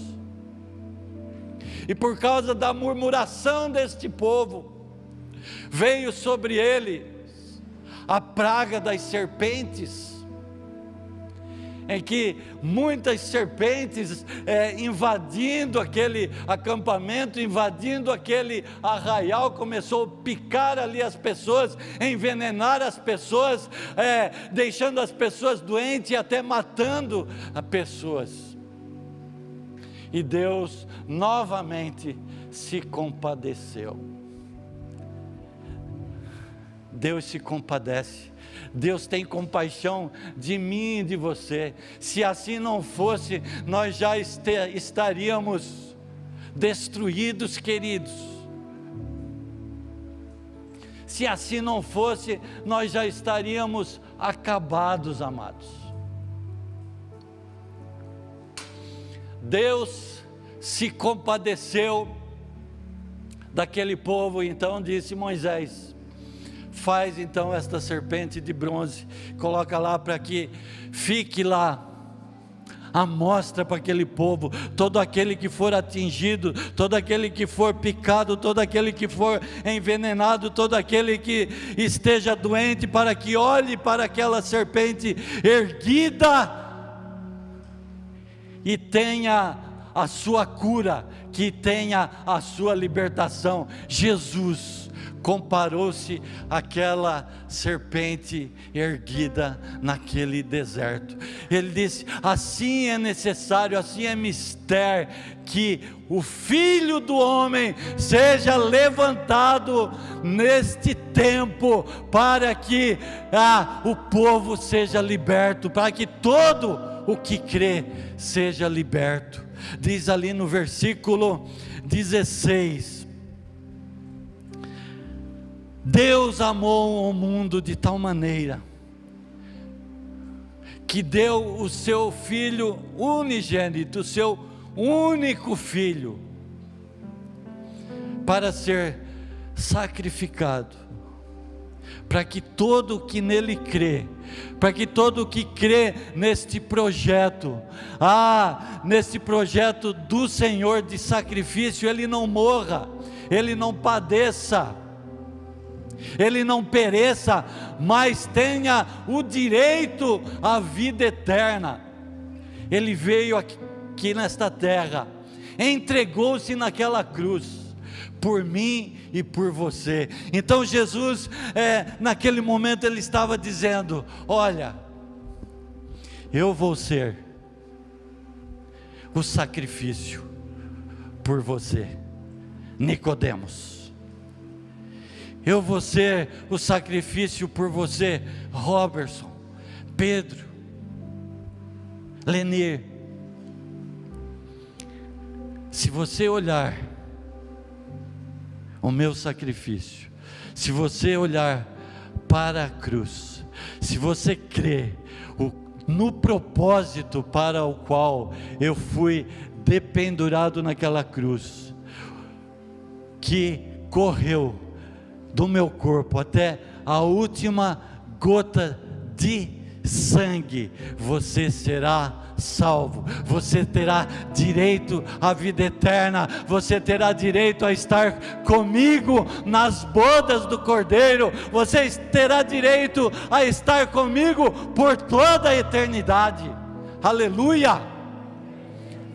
E 1.88 1.94
por 1.94 2.18
causa 2.18 2.54
da 2.54 2.72
murmuração 2.72 3.70
deste 3.70 4.08
povo, 4.08 4.72
veio 5.70 6.12
sobre 6.12 6.54
ele 6.54 7.13
a 8.06 8.20
praga 8.20 8.80
das 8.80 9.00
serpentes, 9.00 10.14
em 11.88 12.00
que 12.00 12.36
muitas 12.62 13.20
serpentes 13.20 14.24
é, 14.46 14.78
invadindo 14.80 15.78
aquele 15.78 16.30
acampamento, 16.46 17.38
invadindo 17.38 18.10
aquele 18.10 18.64
arraial, 18.82 19.50
começou 19.50 20.04
a 20.04 20.22
picar 20.22 20.78
ali 20.78 21.02
as 21.02 21.14
pessoas, 21.14 21.76
envenenar 22.00 22.80
as 22.80 22.98
pessoas, 22.98 23.68
é, 23.96 24.30
deixando 24.50 25.00
as 25.00 25.12
pessoas 25.12 25.60
doentes 25.60 26.10
e 26.10 26.16
até 26.16 26.40
matando 26.40 27.28
as 27.54 27.64
pessoas. 27.66 28.56
E 30.10 30.22
Deus 30.22 30.86
novamente 31.06 32.16
se 32.50 32.80
compadeceu. 32.80 34.13
Deus 36.94 37.24
se 37.24 37.40
compadece. 37.40 38.32
Deus 38.72 39.06
tem 39.06 39.24
compaixão 39.24 40.12
de 40.36 40.56
mim 40.56 41.00
e 41.00 41.04
de 41.04 41.16
você. 41.16 41.74
Se 41.98 42.22
assim 42.22 42.58
não 42.58 42.82
fosse, 42.82 43.42
nós 43.66 43.96
já 43.96 44.16
estaríamos 44.16 45.96
destruídos, 46.54 47.58
queridos. 47.58 48.12
Se 51.04 51.26
assim 51.26 51.60
não 51.60 51.82
fosse, 51.82 52.40
nós 52.64 52.92
já 52.92 53.04
estaríamos 53.06 54.00
acabados, 54.18 55.20
amados. 55.20 55.68
Deus 59.42 60.24
se 60.60 60.90
compadeceu 60.90 62.08
daquele 63.52 63.96
povo, 63.96 64.42
então 64.42 64.80
disse 64.80 65.14
Moisés: 65.14 65.94
faz 66.84 67.18
então 67.18 67.54
esta 67.54 67.80
serpente 67.80 68.42
de 68.42 68.52
bronze, 68.52 69.06
coloca 69.38 69.78
lá 69.78 69.98
para 69.98 70.18
que 70.18 70.50
fique 70.92 71.42
lá 71.42 71.82
a 72.92 73.06
mostra 73.06 73.64
para 73.64 73.78
aquele 73.78 74.04
povo, 74.04 74.50
todo 74.76 74.98
aquele 74.98 75.34
que 75.34 75.48
for 75.48 75.72
atingido, 75.72 76.52
todo 76.72 76.94
aquele 76.94 77.30
que 77.30 77.46
for 77.46 77.72
picado, 77.72 78.36
todo 78.36 78.58
aquele 78.58 78.92
que 78.92 79.08
for 79.08 79.40
envenenado, 79.64 80.50
todo 80.50 80.74
aquele 80.74 81.16
que 81.16 81.48
esteja 81.78 82.36
doente, 82.36 82.86
para 82.86 83.14
que 83.14 83.34
olhe 83.34 83.78
para 83.78 84.04
aquela 84.04 84.42
serpente 84.42 85.16
erguida 85.42 86.52
e 88.62 88.76
tenha 88.76 89.56
a 89.94 90.06
sua 90.06 90.44
cura, 90.44 91.06
que 91.32 91.50
tenha 91.50 92.10
a 92.26 92.42
sua 92.42 92.74
libertação. 92.74 93.66
Jesus 93.88 94.83
comparou-se 95.24 96.20
àquela 96.50 97.26
serpente 97.48 98.52
erguida 98.74 99.58
naquele 99.80 100.42
deserto. 100.42 101.16
Ele 101.50 101.70
disse: 101.70 102.04
assim 102.22 102.88
é 102.88 102.98
necessário, 102.98 103.78
assim 103.78 104.04
é 104.04 104.14
mistério 104.14 105.08
que 105.46 105.80
o 106.10 106.20
Filho 106.20 107.00
do 107.00 107.16
Homem 107.16 107.74
seja 107.96 108.56
levantado 108.56 109.90
neste 110.22 110.94
tempo, 110.94 111.84
para 112.12 112.54
que 112.54 112.98
ah, 113.32 113.80
o 113.84 113.96
povo 113.96 114.58
seja 114.58 115.00
liberto, 115.00 115.70
para 115.70 115.90
que 115.90 116.06
todo 116.06 116.78
o 117.06 117.16
que 117.16 117.38
crê 117.38 117.84
seja 118.18 118.68
liberto. 118.68 119.42
Diz 119.80 120.10
ali 120.10 120.34
no 120.34 120.46
versículo 120.46 121.48
16: 121.84 123.03
Deus 125.84 126.40
amou 126.40 127.10
o 127.10 127.12
mundo 127.12 127.60
de 127.60 127.76
tal 127.76 127.98
maneira 127.98 128.62
que 130.86 131.02
deu 131.02 131.56
o 131.60 131.68
seu 131.68 132.12
filho 132.12 132.78
unigênito, 132.96 134.00
o 134.00 134.04
seu 134.04 134.38
único 134.76 135.56
filho, 135.56 136.18
para 138.24 138.52
ser 138.52 139.00
sacrificado, 139.56 140.76
para 142.08 142.24
que 142.24 142.40
todo 142.40 143.00
que 143.00 143.20
nele 143.20 143.56
crê, 143.56 144.06
para 144.60 144.72
que 144.72 144.86
todo 144.86 145.26
que 145.26 145.44
crê 145.44 145.94
neste 146.14 146.60
projeto, 146.60 147.60
ah, 148.00 148.80
nesse 148.84 149.18
projeto 149.18 149.92
do 149.92 150.28
Senhor 150.28 150.80
de 150.80 150.96
sacrifício, 150.96 151.88
ele 151.88 152.06
não 152.06 152.26
morra, 152.26 152.88
ele 153.30 153.54
não 153.54 153.74
padeça, 153.74 154.76
ele 156.18 156.44
não 156.44 156.64
pereça, 156.64 157.44
mas 157.80 158.26
tenha 158.26 158.86
o 159.06 159.22
direito 159.22 160.22
à 160.42 160.60
vida 160.60 161.04
eterna. 161.04 161.80
Ele 162.70 162.94
veio 162.94 163.36
aqui, 163.36 163.58
aqui 163.92 164.14
nesta 164.14 164.50
terra, 164.50 165.06
entregou-se 165.58 166.54
naquela 166.54 167.04
cruz, 167.04 167.74
por 168.20 168.44
mim 168.44 168.96
e 169.12 169.22
por 169.22 169.52
você. 169.52 170.08
Então 170.32 170.64
Jesus, 170.64 171.30
é, 171.54 171.92
naquele 172.00 172.40
momento, 172.40 172.84
ele 172.84 172.98
estava 172.98 173.38
dizendo: 173.38 174.04
Olha, 174.26 174.74
eu 176.32 176.52
vou 176.52 176.74
ser 176.74 177.18
o 179.14 179.22
sacrifício 179.22 180.24
por 181.22 181.40
você, 181.40 181.96
Nicodemos 182.78 183.73
eu 185.44 185.60
vou 185.60 185.80
ser 185.80 186.28
o 186.48 186.58
sacrifício 186.58 187.48
por 187.48 187.68
você, 187.68 188.22
Robertson, 188.50 189.30
Pedro, 189.96 190.44
Lenir. 192.26 192.82
Se 195.70 195.90
você 195.90 196.28
olhar 196.28 196.74
o 198.80 198.90
meu 198.90 199.14
sacrifício, 199.14 200.10
se 200.54 200.70
você 200.70 201.16
olhar 201.16 201.68
para 202.28 202.64
a 202.64 202.70
cruz, 202.70 203.44
se 203.80 203.98
você 203.98 204.34
crê 204.36 204.94
no 205.86 206.10
propósito 206.10 207.22
para 207.22 207.64
o 207.64 207.74
qual 207.74 208.32
eu 208.58 208.74
fui 208.74 209.26
dependurado 209.64 210.62
naquela 210.62 211.04
cruz, 211.04 211.74
que 213.20 213.60
correu 213.90 214.58
do 215.34 215.48
meu 215.48 215.68
corpo 215.68 216.18
até 216.18 216.60
a 216.86 217.00
última 217.00 217.80
gota 218.20 218.78
de 219.16 219.48
sangue, 219.84 220.72
você 220.96 221.50
será 221.50 222.24
salvo, 222.36 223.04
você 223.24 223.64
terá 223.64 224.06
direito 224.32 225.04
à 225.20 225.32
vida 225.32 225.64
eterna, 225.64 226.28
você 226.46 226.80
terá 226.80 227.12
direito 227.12 227.64
a 227.64 227.72
estar 227.72 228.42
comigo 228.44 229.26
nas 229.44 229.84
bodas 229.84 230.46
do 230.46 230.58
Cordeiro, 230.58 231.32
você 231.52 231.88
terá 231.90 232.42
direito 232.42 233.12
a 233.30 233.44
estar 233.44 233.88
comigo 233.88 234.50
por 234.74 234.96
toda 234.96 235.50
a 235.50 235.56
eternidade. 235.56 236.50
Aleluia! 237.02 237.82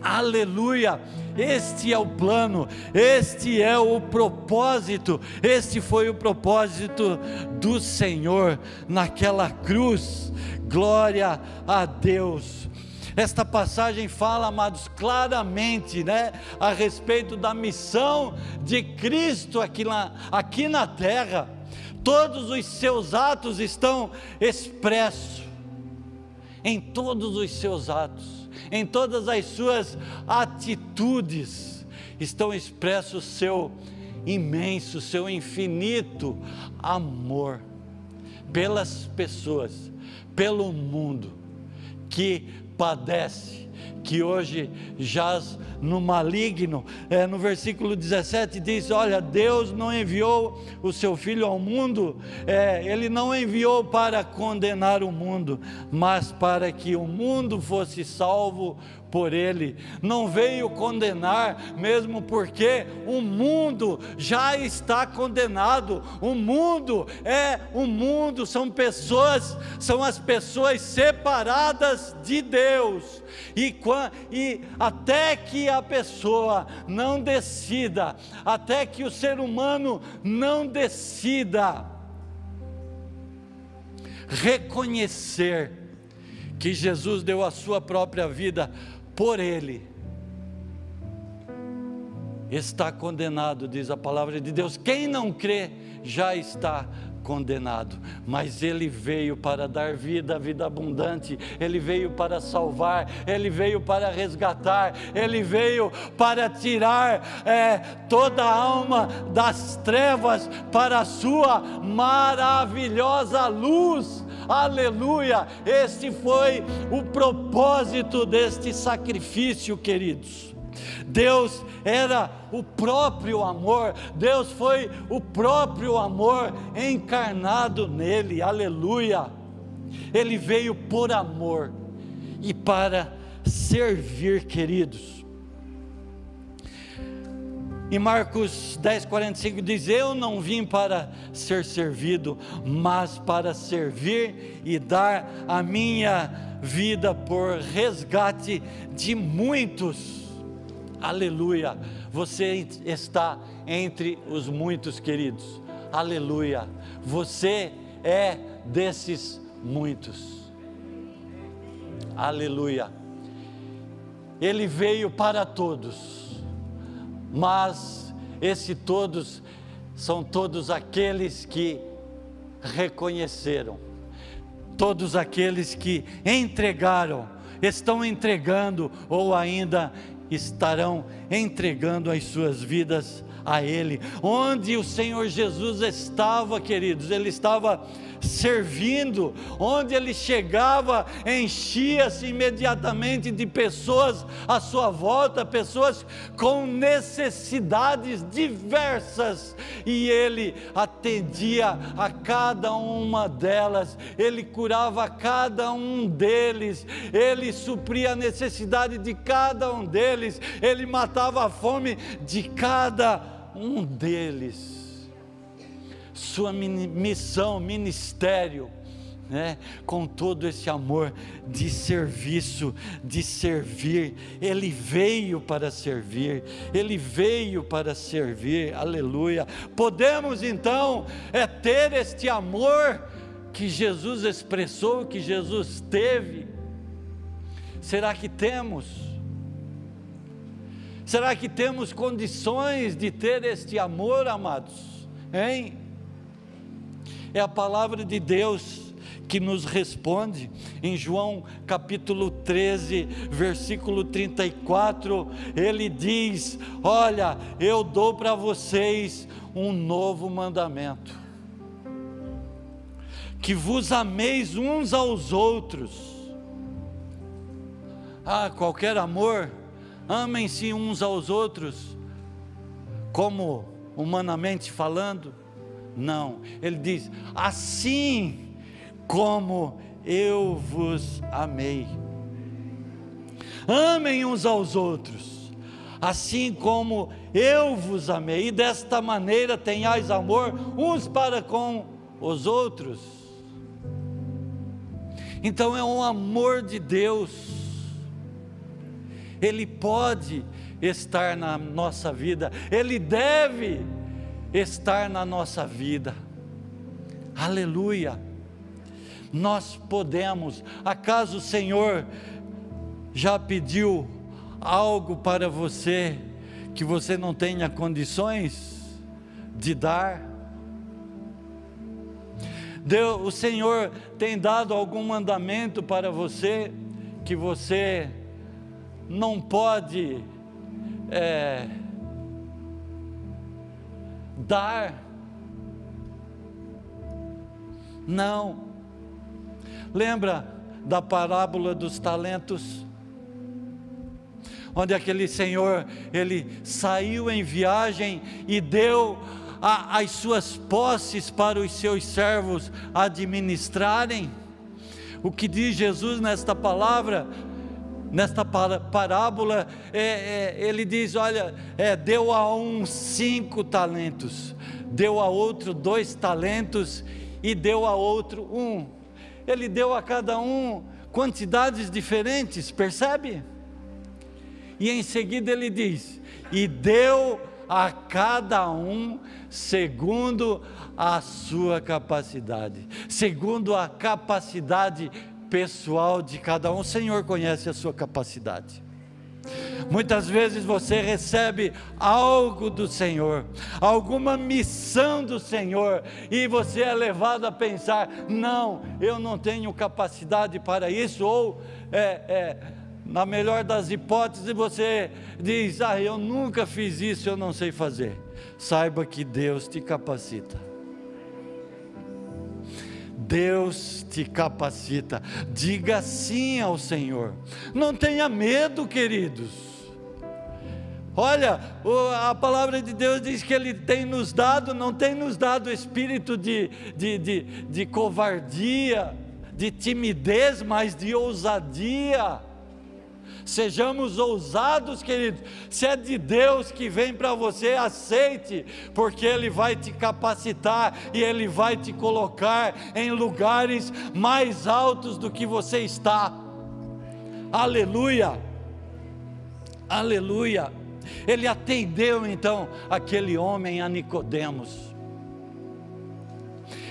Aleluia! 0.01 0.99
Este 1.39 1.93
é 1.93 1.97
o 1.97 2.05
plano, 2.05 2.67
este 2.93 3.61
é 3.61 3.79
o 3.79 4.01
propósito, 4.01 5.21
este 5.41 5.79
foi 5.79 6.09
o 6.09 6.13
propósito 6.13 7.17
do 7.61 7.79
Senhor 7.79 8.59
naquela 8.87 9.49
cruz. 9.49 10.33
Glória 10.67 11.39
a 11.65 11.85
Deus. 11.85 12.67
Esta 13.15 13.43
passagem 13.43 14.07
fala, 14.07 14.47
amados, 14.47 14.87
claramente, 14.95 16.03
né, 16.03 16.33
a 16.59 16.71
respeito 16.71 17.35
da 17.35 17.53
missão 17.53 18.35
de 18.61 18.83
Cristo 18.83 19.61
aqui 19.61 19.83
na, 19.83 20.11
aqui 20.31 20.67
na 20.67 20.85
terra. 20.85 21.49
Todos 22.03 22.49
os 22.49 22.65
seus 22.65 23.13
atos 23.13 23.59
estão 23.59 24.11
expressos 24.39 25.43
em 26.63 26.79
todos 26.79 27.35
os 27.35 27.51
seus 27.51 27.89
atos, 27.89 28.38
em 28.71 28.85
todas 28.85 29.27
as 29.27 29.45
suas 29.45 29.97
atitudes, 30.27 31.85
estão 32.19 32.53
expressos 32.53 33.25
o 33.25 33.27
seu 33.27 33.71
imenso, 34.25 35.01
seu 35.01 35.29
infinito 35.29 36.37
amor 36.77 37.61
pelas 38.51 39.09
pessoas, 39.15 39.91
pelo 40.35 40.71
mundo 40.73 41.33
que 42.09 42.47
padece, 42.79 43.67
que 44.01 44.23
hoje 44.23 44.69
jaz 44.97 45.59
no 45.81 45.99
maligno. 45.99 46.85
É, 47.09 47.27
no 47.27 47.37
versículo 47.37 47.93
17 47.93 48.57
diz: 48.61 48.89
Olha, 48.89 49.19
Deus 49.19 49.73
não 49.73 49.93
enviou 49.93 50.63
o 50.81 50.93
seu 50.93 51.17
Filho 51.17 51.45
ao 51.45 51.59
mundo, 51.59 52.15
é, 52.47 52.81
Ele 52.89 53.09
não 53.09 53.35
enviou 53.35 53.83
para 53.83 54.23
condenar 54.23 55.03
o 55.03 55.11
mundo, 55.11 55.59
mas 55.91 56.31
para 56.31 56.71
que 56.71 56.95
o 56.95 57.05
mundo 57.05 57.59
fosse 57.59 58.05
salvo 58.05 58.77
por 59.11 59.33
ele, 59.33 59.75
não 60.01 60.27
veio 60.27 60.69
condenar, 60.69 61.73
mesmo 61.75 62.21
porque 62.21 62.85
o 63.05 63.21
mundo 63.21 63.99
já 64.17 64.57
está 64.57 65.05
condenado. 65.05 66.03
O 66.21 66.35
mundo 66.35 67.07
é 67.25 67.59
o 67.73 67.85
mundo, 67.85 68.45
são 68.45 68.69
pessoas, 68.69 69.57
são 69.79 70.03
as 70.03 70.19
pessoas 70.19 70.81
separadas 70.81 72.15
de 72.23 72.41
Deus. 72.41 73.23
E, 73.55 73.75
e 74.31 74.61
até 74.79 75.35
que 75.35 75.67
a 75.69 75.81
pessoa 75.81 76.67
não 76.87 77.19
decida, 77.19 78.15
até 78.45 78.85
que 78.85 79.03
o 79.03 79.11
ser 79.11 79.39
humano 79.39 80.01
não 80.23 80.65
decida 80.65 81.85
reconhecer 84.29 85.71
que 86.59 86.73
Jesus 86.73 87.23
deu 87.23 87.43
a 87.43 87.49
sua 87.49 87.79
própria 87.79 88.27
vida 88.27 88.69
por 89.19 89.37
ele, 89.37 89.85
está 92.49 92.89
condenado, 92.89 93.67
diz 93.67 93.91
a 93.91 93.97
palavra 93.97 94.39
de 94.39 94.49
Deus. 94.49 94.77
Quem 94.77 95.07
não 95.07 95.29
crê 95.33 95.71
já 96.01 96.33
está 96.33 96.87
condenado, 97.21 97.97
mas 98.25 98.63
ele 98.63 98.87
veio 98.87 99.35
para 99.35 99.67
dar 99.67 99.93
vida, 99.97 100.39
vida 100.39 100.65
abundante, 100.65 101.37
ele 101.59 101.79
veio 101.79 102.11
para 102.11 102.39
salvar, 102.39 103.11
ele 103.27 103.49
veio 103.49 103.81
para 103.81 104.09
resgatar, 104.09 104.93
ele 105.13 105.43
veio 105.43 105.91
para 106.17 106.49
tirar 106.49 107.43
é, 107.45 107.79
toda 108.07 108.41
a 108.41 108.55
alma 108.55 109.09
das 109.33 109.75
trevas 109.83 110.49
para 110.71 110.99
a 110.99 111.05
sua 111.05 111.59
maravilhosa 111.59 113.47
luz 113.47 114.28
aleluia. 114.49 115.47
Este 115.65 116.11
foi 116.11 116.63
o 116.91 117.03
propósito 117.03 118.25
deste 118.25 118.73
sacrifício, 118.73 119.77
queridos. 119.77 120.55
Deus 121.05 121.63
era 121.83 122.29
o 122.51 122.63
próprio 122.63 123.43
amor, 123.43 123.93
Deus 124.15 124.51
foi 124.51 124.89
o 125.09 125.19
próprio 125.19 125.97
amor 125.97 126.53
encarnado 126.75 127.87
nele, 127.87 128.41
aleluia. 128.41 129.27
Ele 130.13 130.37
veio 130.37 130.75
por 130.75 131.11
amor 131.11 131.71
e 132.41 132.53
para 132.53 133.13
servir, 133.43 134.45
queridos. 134.45 135.18
E 137.91 137.97
Marcos 137.97 138.77
10, 138.79 139.05
45 139.05 139.61
diz: 139.63 139.87
Eu 139.87 140.13
não 140.13 140.39
vim 140.39 140.63
para 140.63 141.09
ser 141.33 141.65
servido, 141.65 142.37
mas 142.63 143.17
para 143.17 143.53
servir 143.53 144.61
e 144.63 144.77
dar 144.77 145.27
a 145.47 145.63
minha 145.63 146.27
vida 146.61 147.15
por 147.15 147.57
resgate 147.57 148.61
de 148.95 149.15
muitos. 149.15 150.23
Aleluia. 151.01 151.77
Você 152.11 152.67
está 152.85 153.39
entre 153.65 154.19
os 154.29 154.47
muitos, 154.47 154.99
queridos. 154.99 155.59
Aleluia. 155.91 156.67
Você 157.01 157.71
é 158.03 158.37
desses 158.65 159.41
muitos. 159.63 160.51
Aleluia. 162.15 162.91
Ele 164.39 164.67
veio 164.67 165.09
para 165.09 165.43
todos 165.43 166.29
mas 167.31 168.13
esse 168.41 168.73
todos 168.75 169.41
são 169.95 170.23
todos 170.23 170.69
aqueles 170.69 171.45
que 171.45 171.79
reconheceram, 172.61 173.77
todos 174.77 175.15
aqueles 175.15 175.75
que 175.75 176.05
entregaram, 176.25 177.27
estão 177.61 178.03
entregando 178.03 178.91
ou 179.09 179.35
ainda 179.35 179.91
estarão 180.31 181.05
entregando 181.29 182.09
as 182.09 182.23
suas 182.23 182.61
vidas 182.61 183.23
a 183.45 183.61
Ele. 183.61 183.99
Onde 184.21 184.77
o 184.77 184.83
Senhor 184.83 185.27
Jesus 185.27 185.81
estava, 185.81 186.59
queridos, 186.59 187.11
Ele 187.11 187.29
estava 187.29 187.81
servindo, 188.21 189.33
onde 189.59 189.93
ele 189.93 190.13
chegava, 190.13 191.05
enchia-se 191.25 192.27
imediatamente 192.27 193.31
de 193.31 193.45
pessoas 193.45 194.25
à 194.47 194.59
sua 194.59 194.89
volta, 194.89 195.45
pessoas 195.45 196.05
com 196.37 196.65
necessidades 196.65 198.25
diversas, 198.29 199.55
e 199.85 200.09
ele 200.09 200.55
atendia 200.75 201.77
a 201.97 202.09
cada 202.09 202.73
uma 202.73 203.27
delas, 203.27 203.97
ele 204.17 204.43
curava 204.43 205.07
cada 205.09 205.71
um 205.71 206.07
deles, 206.07 206.85
ele 207.13 207.51
supria 207.51 208.13
a 208.13 208.15
necessidade 208.15 208.97
de 208.97 209.13
cada 209.13 209.71
um 209.73 209.85
deles, 209.85 210.41
ele 210.61 210.85
matava 210.85 211.45
a 211.45 211.49
fome 211.49 211.97
de 212.25 212.43
cada 212.43 213.35
um 213.35 213.38
deles 213.97 214.89
sua 216.19 216.51
missão, 216.51 217.59
ministério, 217.59 218.69
né? 219.29 219.57
com 219.85 220.05
todo 220.05 220.47
esse 220.47 220.69
amor 220.69 221.13
de 221.47 221.69
serviço, 221.69 222.75
de 223.03 223.23
servir. 223.23 224.15
Ele 224.41 224.69
veio 224.69 225.39
para 225.39 225.71
servir, 225.71 226.43
ele 226.73 226.97
veio 226.97 227.63
para 227.63 227.95
servir, 227.95 228.73
aleluia. 228.73 229.47
Podemos 229.75 230.43
então 230.43 231.05
é, 231.31 231.47
ter 231.47 231.93
este 231.93 232.27
amor 232.27 233.01
que 233.53 233.69
Jesus 233.69 234.23
expressou, 234.23 235.05
que 235.05 235.19
Jesus 235.19 235.83
teve. 235.89 236.47
Será 237.81 238.13
que 238.13 238.27
temos? 238.27 239.08
Será 241.09 241.35
que 241.35 241.49
temos 241.49 241.91
condições 241.91 242.95
de 242.95 243.09
ter 243.09 243.43
este 243.43 243.79
amor, 243.79 244.27
amados? 244.27 245.09
Hein? 245.33 245.75
É 247.33 247.39
a 247.39 247.47
palavra 247.47 248.05
de 248.05 248.19
Deus 248.19 248.93
que 249.27 249.39
nos 249.39 249.65
responde. 249.65 250.51
Em 250.83 250.95
João 250.95 251.45
capítulo 251.65 252.29
13, 252.29 253.05
versículo 253.31 254.03
34, 254.03 255.27
ele 255.55 255.89
diz: 255.89 256.59
Olha, 256.83 257.39
eu 257.59 257.83
dou 257.83 258.13
para 258.13 258.35
vocês 258.35 259.27
um 259.55 259.73
novo 259.73 260.29
mandamento. 260.29 261.17
que 263.41 263.55
vos 263.55 263.91
ameis 263.91 264.55
uns 264.55 264.93
aos 264.93 265.33
outros. 265.33 266.29
Ah, 268.23 268.51
qualquer 268.55 268.95
amor, 268.95 269.49
amem-se 270.09 270.73
uns 270.73 271.03
aos 271.03 271.29
outros, 271.29 271.95
como 273.13 273.65
humanamente 273.95 274.71
falando. 274.71 275.33
Não, 275.95 276.39
ele 276.61 276.77
diz: 276.77 277.11
assim 277.35 278.55
como 279.07 279.79
eu 280.03 280.55
vos 280.55 281.21
amei. 281.31 281.87
Amem 283.67 284.25
uns 284.25 284.47
aos 284.47 284.75
outros, 284.75 285.51
assim 286.01 286.51
como 286.51 287.09
eu 287.33 287.75
vos 287.75 288.09
amei, 288.09 288.47
e 288.47 288.51
desta 288.51 288.99
maneira 288.99 289.57
tenhais 289.57 290.09
amor 290.09 290.53
uns 290.75 291.07
para 291.07 291.43
com 291.43 291.85
os 292.19 292.47
outros. 292.47 292.99
Então 295.43 295.77
é 295.77 295.83
um 295.83 296.01
amor 296.01 296.63
de 296.63 296.79
Deus, 296.79 297.58
Ele 299.41 299.65
pode 299.65 300.43
estar 300.81 301.35
na 301.35 301.57
nossa 301.57 302.11
vida, 302.11 302.51
Ele 302.71 302.99
deve 302.99 303.81
estar 304.53 305.09
na 305.09 305.25
nossa 305.25 305.65
vida, 305.65 306.15
aleluia. 307.35 308.19
Nós 309.31 309.75
podemos, 309.75 310.63
acaso 310.83 311.37
o 311.37 311.41
Senhor 311.41 312.05
já 313.13 313.37
pediu 313.37 314.07
algo 314.59 315.17
para 315.17 315.47
você 315.47 316.17
que 316.73 316.83
você 316.83 317.17
não 317.17 317.33
tenha 317.33 317.69
condições 317.69 318.99
de 319.55 319.75
dar? 319.75 320.27
Deus, 322.83 323.21
o 323.21 323.31
Senhor 323.31 323.91
tem 324.17 324.37
dado 324.37 324.73
algum 324.73 325.03
mandamento 325.03 325.83
para 325.83 326.09
você 326.09 326.71
que 327.23 327.35
você 327.35 328.09
não 329.09 329.41
pode 329.41 330.23
é, 331.09 331.67
dar? 334.37 335.03
Não. 338.07 338.69
Lembra 339.91 340.47
da 340.85 341.01
parábola 341.01 341.73
dos 341.73 341.97
talentos? 341.97 342.85
Onde 344.75 344.93
aquele 344.93 345.27
senhor, 345.27 345.87
ele 346.13 346.59
saiu 346.63 347.29
em 347.29 347.43
viagem 347.43 348.21
e 348.47 348.61
deu 348.61 349.17
a, 349.59 349.97
as 349.97 350.11
suas 350.11 350.55
posses 350.55 351.31
para 351.31 351.59
os 351.59 351.71
seus 351.71 352.05
servos 352.05 352.71
administrarem. 352.93 354.31
O 355.21 355.31
que 355.31 355.47
diz 355.47 355.75
Jesus 355.75 356.21
nesta 356.21 356.55
palavra, 356.55 357.27
nesta 358.11 358.43
parábola, 358.43 359.67
é, 359.93 359.99
é, 359.99 360.55
ele 360.57 360.85
diz: 360.85 361.15
olha, 361.15 361.53
é, 361.77 361.95
deu 361.95 362.31
a 362.31 362.55
um 362.55 362.85
cinco 362.85 363.63
talentos, 363.63 364.55
deu 364.85 365.19
a 365.19 365.27
outro 365.27 365.73
dois 365.73 366.15
talentos 366.15 367.03
e 367.41 367.53
deu 367.53 367.85
a 367.85 367.95
outro 367.95 368.43
um. 368.43 368.87
Ele 369.47 369.67
deu 369.67 369.93
a 369.93 370.01
cada 370.01 370.39
um 370.39 370.83
quantidades 371.11 371.89
diferentes, 371.89 372.71
percebe? 372.71 373.43
E 374.79 374.89
em 374.89 375.03
seguida 375.03 375.51
ele 375.51 375.69
diz: 375.69 376.21
e 376.51 376.67
deu 376.67 377.39
a 377.67 377.91
cada 377.91 378.69
um 378.71 379.19
segundo 379.49 380.61
a 380.97 381.21
sua 381.21 381.79
capacidade, 381.79 382.87
segundo 383.07 383.75
a 383.75 383.87
capacidade 383.87 385.11
pessoal 385.49 386.21
de 386.21 386.37
cada 386.37 386.71
um. 386.71 386.79
O 386.79 386.83
Senhor 386.83 387.23
conhece 387.23 387.69
a 387.69 387.73
sua 387.73 387.93
capacidade. 387.93 388.83
Muitas 389.89 390.27
vezes 390.27 390.63
você 390.63 391.01
recebe 391.01 391.73
algo 391.99 392.69
do 392.69 392.87
Senhor, 392.87 393.45
alguma 393.81 394.37
missão 394.37 395.23
do 395.23 395.39
Senhor, 395.39 396.03
e 396.29 396.47
você 396.47 396.81
é 396.83 396.93
levado 396.93 397.45
a 397.45 397.51
pensar: 397.51 398.07
não, 398.29 398.81
eu 399.01 399.17
não 399.17 399.37
tenho 399.37 399.73
capacidade 399.73 400.59
para 400.59 400.91
isso, 400.91 401.25
ou 401.25 401.61
é, 401.91 402.21
é, 402.27 402.57
na 403.05 403.25
melhor 403.25 403.63
das 403.63 403.89
hipóteses, 403.89 404.53
você 404.53 405.09
diz: 405.39 405.81
ah, 405.81 405.99
eu 405.99 406.17
nunca 406.17 406.67
fiz 406.67 407.01
isso, 407.01 407.27
eu 407.27 407.37
não 407.37 407.51
sei 407.51 407.71
fazer. 407.71 408.15
Saiba 408.57 409.05
que 409.05 409.23
Deus 409.23 409.67
te 409.67 409.81
capacita. 409.81 410.68
Deus 413.29 414.03
te 414.09 414.25
capacita. 414.25 415.21
Diga 415.53 416.01
sim 416.01 416.59
ao 416.59 416.79
Senhor. 416.79 417.35
Não 417.75 417.93
tenha 417.93 418.27
medo, 418.27 418.87
queridos. 418.87 419.51
Olha, 421.15 421.59
a 422.27 422.33
palavra 422.33 422.81
de 422.81 422.91
Deus 422.91 423.21
diz 423.21 423.43
que 423.43 423.53
Ele 423.53 423.73
tem 423.73 424.03
nos 424.03 424.33
dado, 424.33 424.73
não 424.73 424.91
tem 424.91 425.13
nos 425.13 425.37
dado 425.37 425.71
espírito 425.71 426.35
de, 426.35 426.71
de, 426.95 427.17
de, 427.19 427.41
de 427.69 427.85
covardia, 427.85 429.13
de 429.53 429.69
timidez, 429.69 430.63
mas 430.63 430.95
de 430.95 431.13
ousadia. 431.13 432.39
Sejamos 433.49 434.19
ousados, 434.19 435.01
queridos. 435.01 435.41
Se 435.71 435.87
é 435.87 435.95
de 435.95 436.19
Deus 436.19 436.71
que 436.71 436.87
vem 436.87 437.13
para 437.13 437.33
você, 437.33 437.73
aceite, 437.73 438.63
porque 438.93 439.25
Ele 439.25 439.49
vai 439.49 439.75
te 439.75 439.91
capacitar 439.91 440.95
e 441.13 441.23
Ele 441.23 441.47
vai 441.47 441.75
te 441.75 441.91
colocar 441.91 442.75
em 442.95 443.09
lugares 443.09 443.91
mais 444.13 444.67
altos 444.67 445.17
do 445.17 445.31
que 445.31 445.47
você 445.47 445.79
está. 445.79 446.31
Aleluia, 447.51 448.39
aleluia. 449.89 450.71
Ele 451.27 451.47
atendeu 451.47 452.27
então 452.27 452.69
aquele 452.87 453.35
homem 453.35 453.81
a 453.81 453.89
Nicodemos 453.89 454.88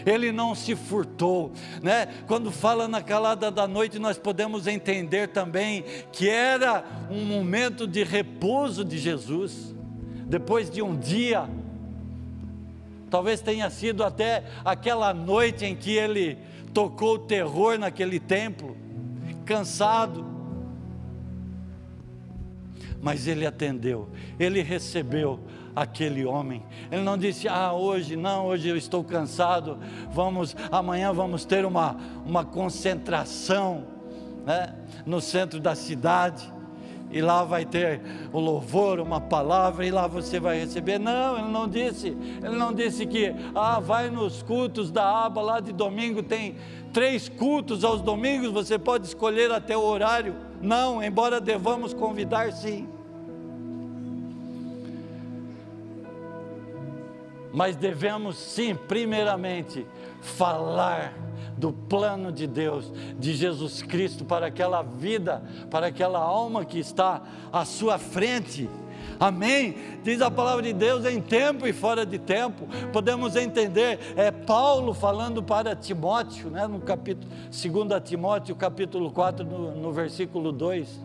ele 0.04 0.32
não 0.32 0.54
se 0.54 0.74
furtou, 0.74 1.52
né? 1.82 2.08
Quando 2.26 2.50
fala 2.50 2.88
na 2.88 3.02
calada 3.02 3.50
da 3.50 3.66
noite, 3.66 3.98
nós 3.98 4.18
podemos 4.18 4.66
entender 4.66 5.28
também 5.28 5.84
que 6.12 6.28
era 6.28 6.84
um 7.10 7.24
momento 7.24 7.86
de 7.86 8.02
repouso 8.02 8.84
de 8.84 8.98
Jesus, 8.98 9.74
depois 10.26 10.70
de 10.70 10.82
um 10.82 10.96
dia, 10.96 11.48
talvez 13.10 13.40
tenha 13.40 13.70
sido 13.70 14.04
até 14.04 14.44
aquela 14.64 15.14
noite 15.14 15.64
em 15.64 15.74
que 15.74 15.92
ele 15.92 16.38
tocou 16.74 17.14
o 17.14 17.18
terror 17.18 17.78
naquele 17.78 18.20
templo, 18.20 18.76
cansado, 19.44 20.37
mas 23.00 23.26
ele 23.26 23.46
atendeu, 23.46 24.08
ele 24.38 24.62
recebeu 24.62 25.40
aquele 25.74 26.24
homem. 26.24 26.64
Ele 26.90 27.02
não 27.02 27.16
disse, 27.16 27.48
ah, 27.48 27.72
hoje 27.72 28.16
não, 28.16 28.46
hoje 28.46 28.68
eu 28.68 28.76
estou 28.76 29.04
cansado, 29.04 29.78
vamos, 30.12 30.56
amanhã 30.70 31.12
vamos 31.12 31.44
ter 31.44 31.64
uma, 31.64 31.96
uma 32.26 32.44
concentração 32.44 33.86
né, 34.44 34.74
no 35.06 35.20
centro 35.20 35.60
da 35.60 35.74
cidade. 35.74 36.52
E 37.10 37.20
lá 37.20 37.42
vai 37.44 37.64
ter 37.64 38.00
o 38.32 38.38
louvor, 38.38 39.00
uma 39.00 39.20
palavra, 39.20 39.86
e 39.86 39.90
lá 39.90 40.06
você 40.06 40.38
vai 40.38 40.58
receber. 40.60 40.98
Não, 40.98 41.38
ele 41.38 41.48
não 41.48 41.66
disse. 41.66 42.08
Ele 42.08 42.56
não 42.56 42.72
disse 42.72 43.06
que, 43.06 43.34
ah, 43.54 43.80
vai 43.80 44.10
nos 44.10 44.42
cultos 44.42 44.90
da 44.90 45.24
aba 45.24 45.40
lá 45.40 45.60
de 45.60 45.72
domingo, 45.72 46.22
tem 46.22 46.56
três 46.92 47.28
cultos 47.28 47.84
aos 47.84 48.02
domingos, 48.02 48.50
você 48.50 48.78
pode 48.78 49.06
escolher 49.06 49.50
até 49.50 49.76
o 49.76 49.82
horário. 49.82 50.34
Não, 50.60 51.02
embora 51.02 51.40
devamos 51.40 51.94
convidar 51.94 52.52
sim. 52.52 52.88
mas 57.52 57.76
devemos 57.76 58.36
sim, 58.36 58.74
primeiramente, 58.74 59.86
falar 60.20 61.12
do 61.58 61.72
plano 61.72 62.32
de 62.32 62.46
Deus, 62.46 62.92
de 63.18 63.34
Jesus 63.34 63.82
Cristo 63.82 64.24
para 64.24 64.46
aquela 64.46 64.82
vida, 64.82 65.42
para 65.70 65.88
aquela 65.88 66.18
alma 66.18 66.64
que 66.64 66.78
está 66.78 67.22
à 67.52 67.64
sua 67.64 67.98
frente. 67.98 68.68
Amém? 69.20 69.74
Diz 70.04 70.22
a 70.22 70.30
palavra 70.30 70.62
de 70.62 70.72
Deus 70.72 71.04
em 71.04 71.20
tempo 71.20 71.66
e 71.66 71.72
fora 71.72 72.06
de 72.06 72.18
tempo. 72.18 72.68
Podemos 72.92 73.34
entender, 73.34 73.98
é 74.16 74.30
Paulo 74.30 74.94
falando 74.94 75.42
para 75.42 75.74
Timóteo, 75.74 76.50
né, 76.50 76.66
no 76.68 76.80
capítulo 76.80 77.28
2 77.28 78.02
Timóteo, 78.04 78.54
capítulo 78.54 79.10
4, 79.10 79.44
no, 79.44 79.74
no 79.74 79.92
versículo 79.92 80.52
2. 80.52 81.00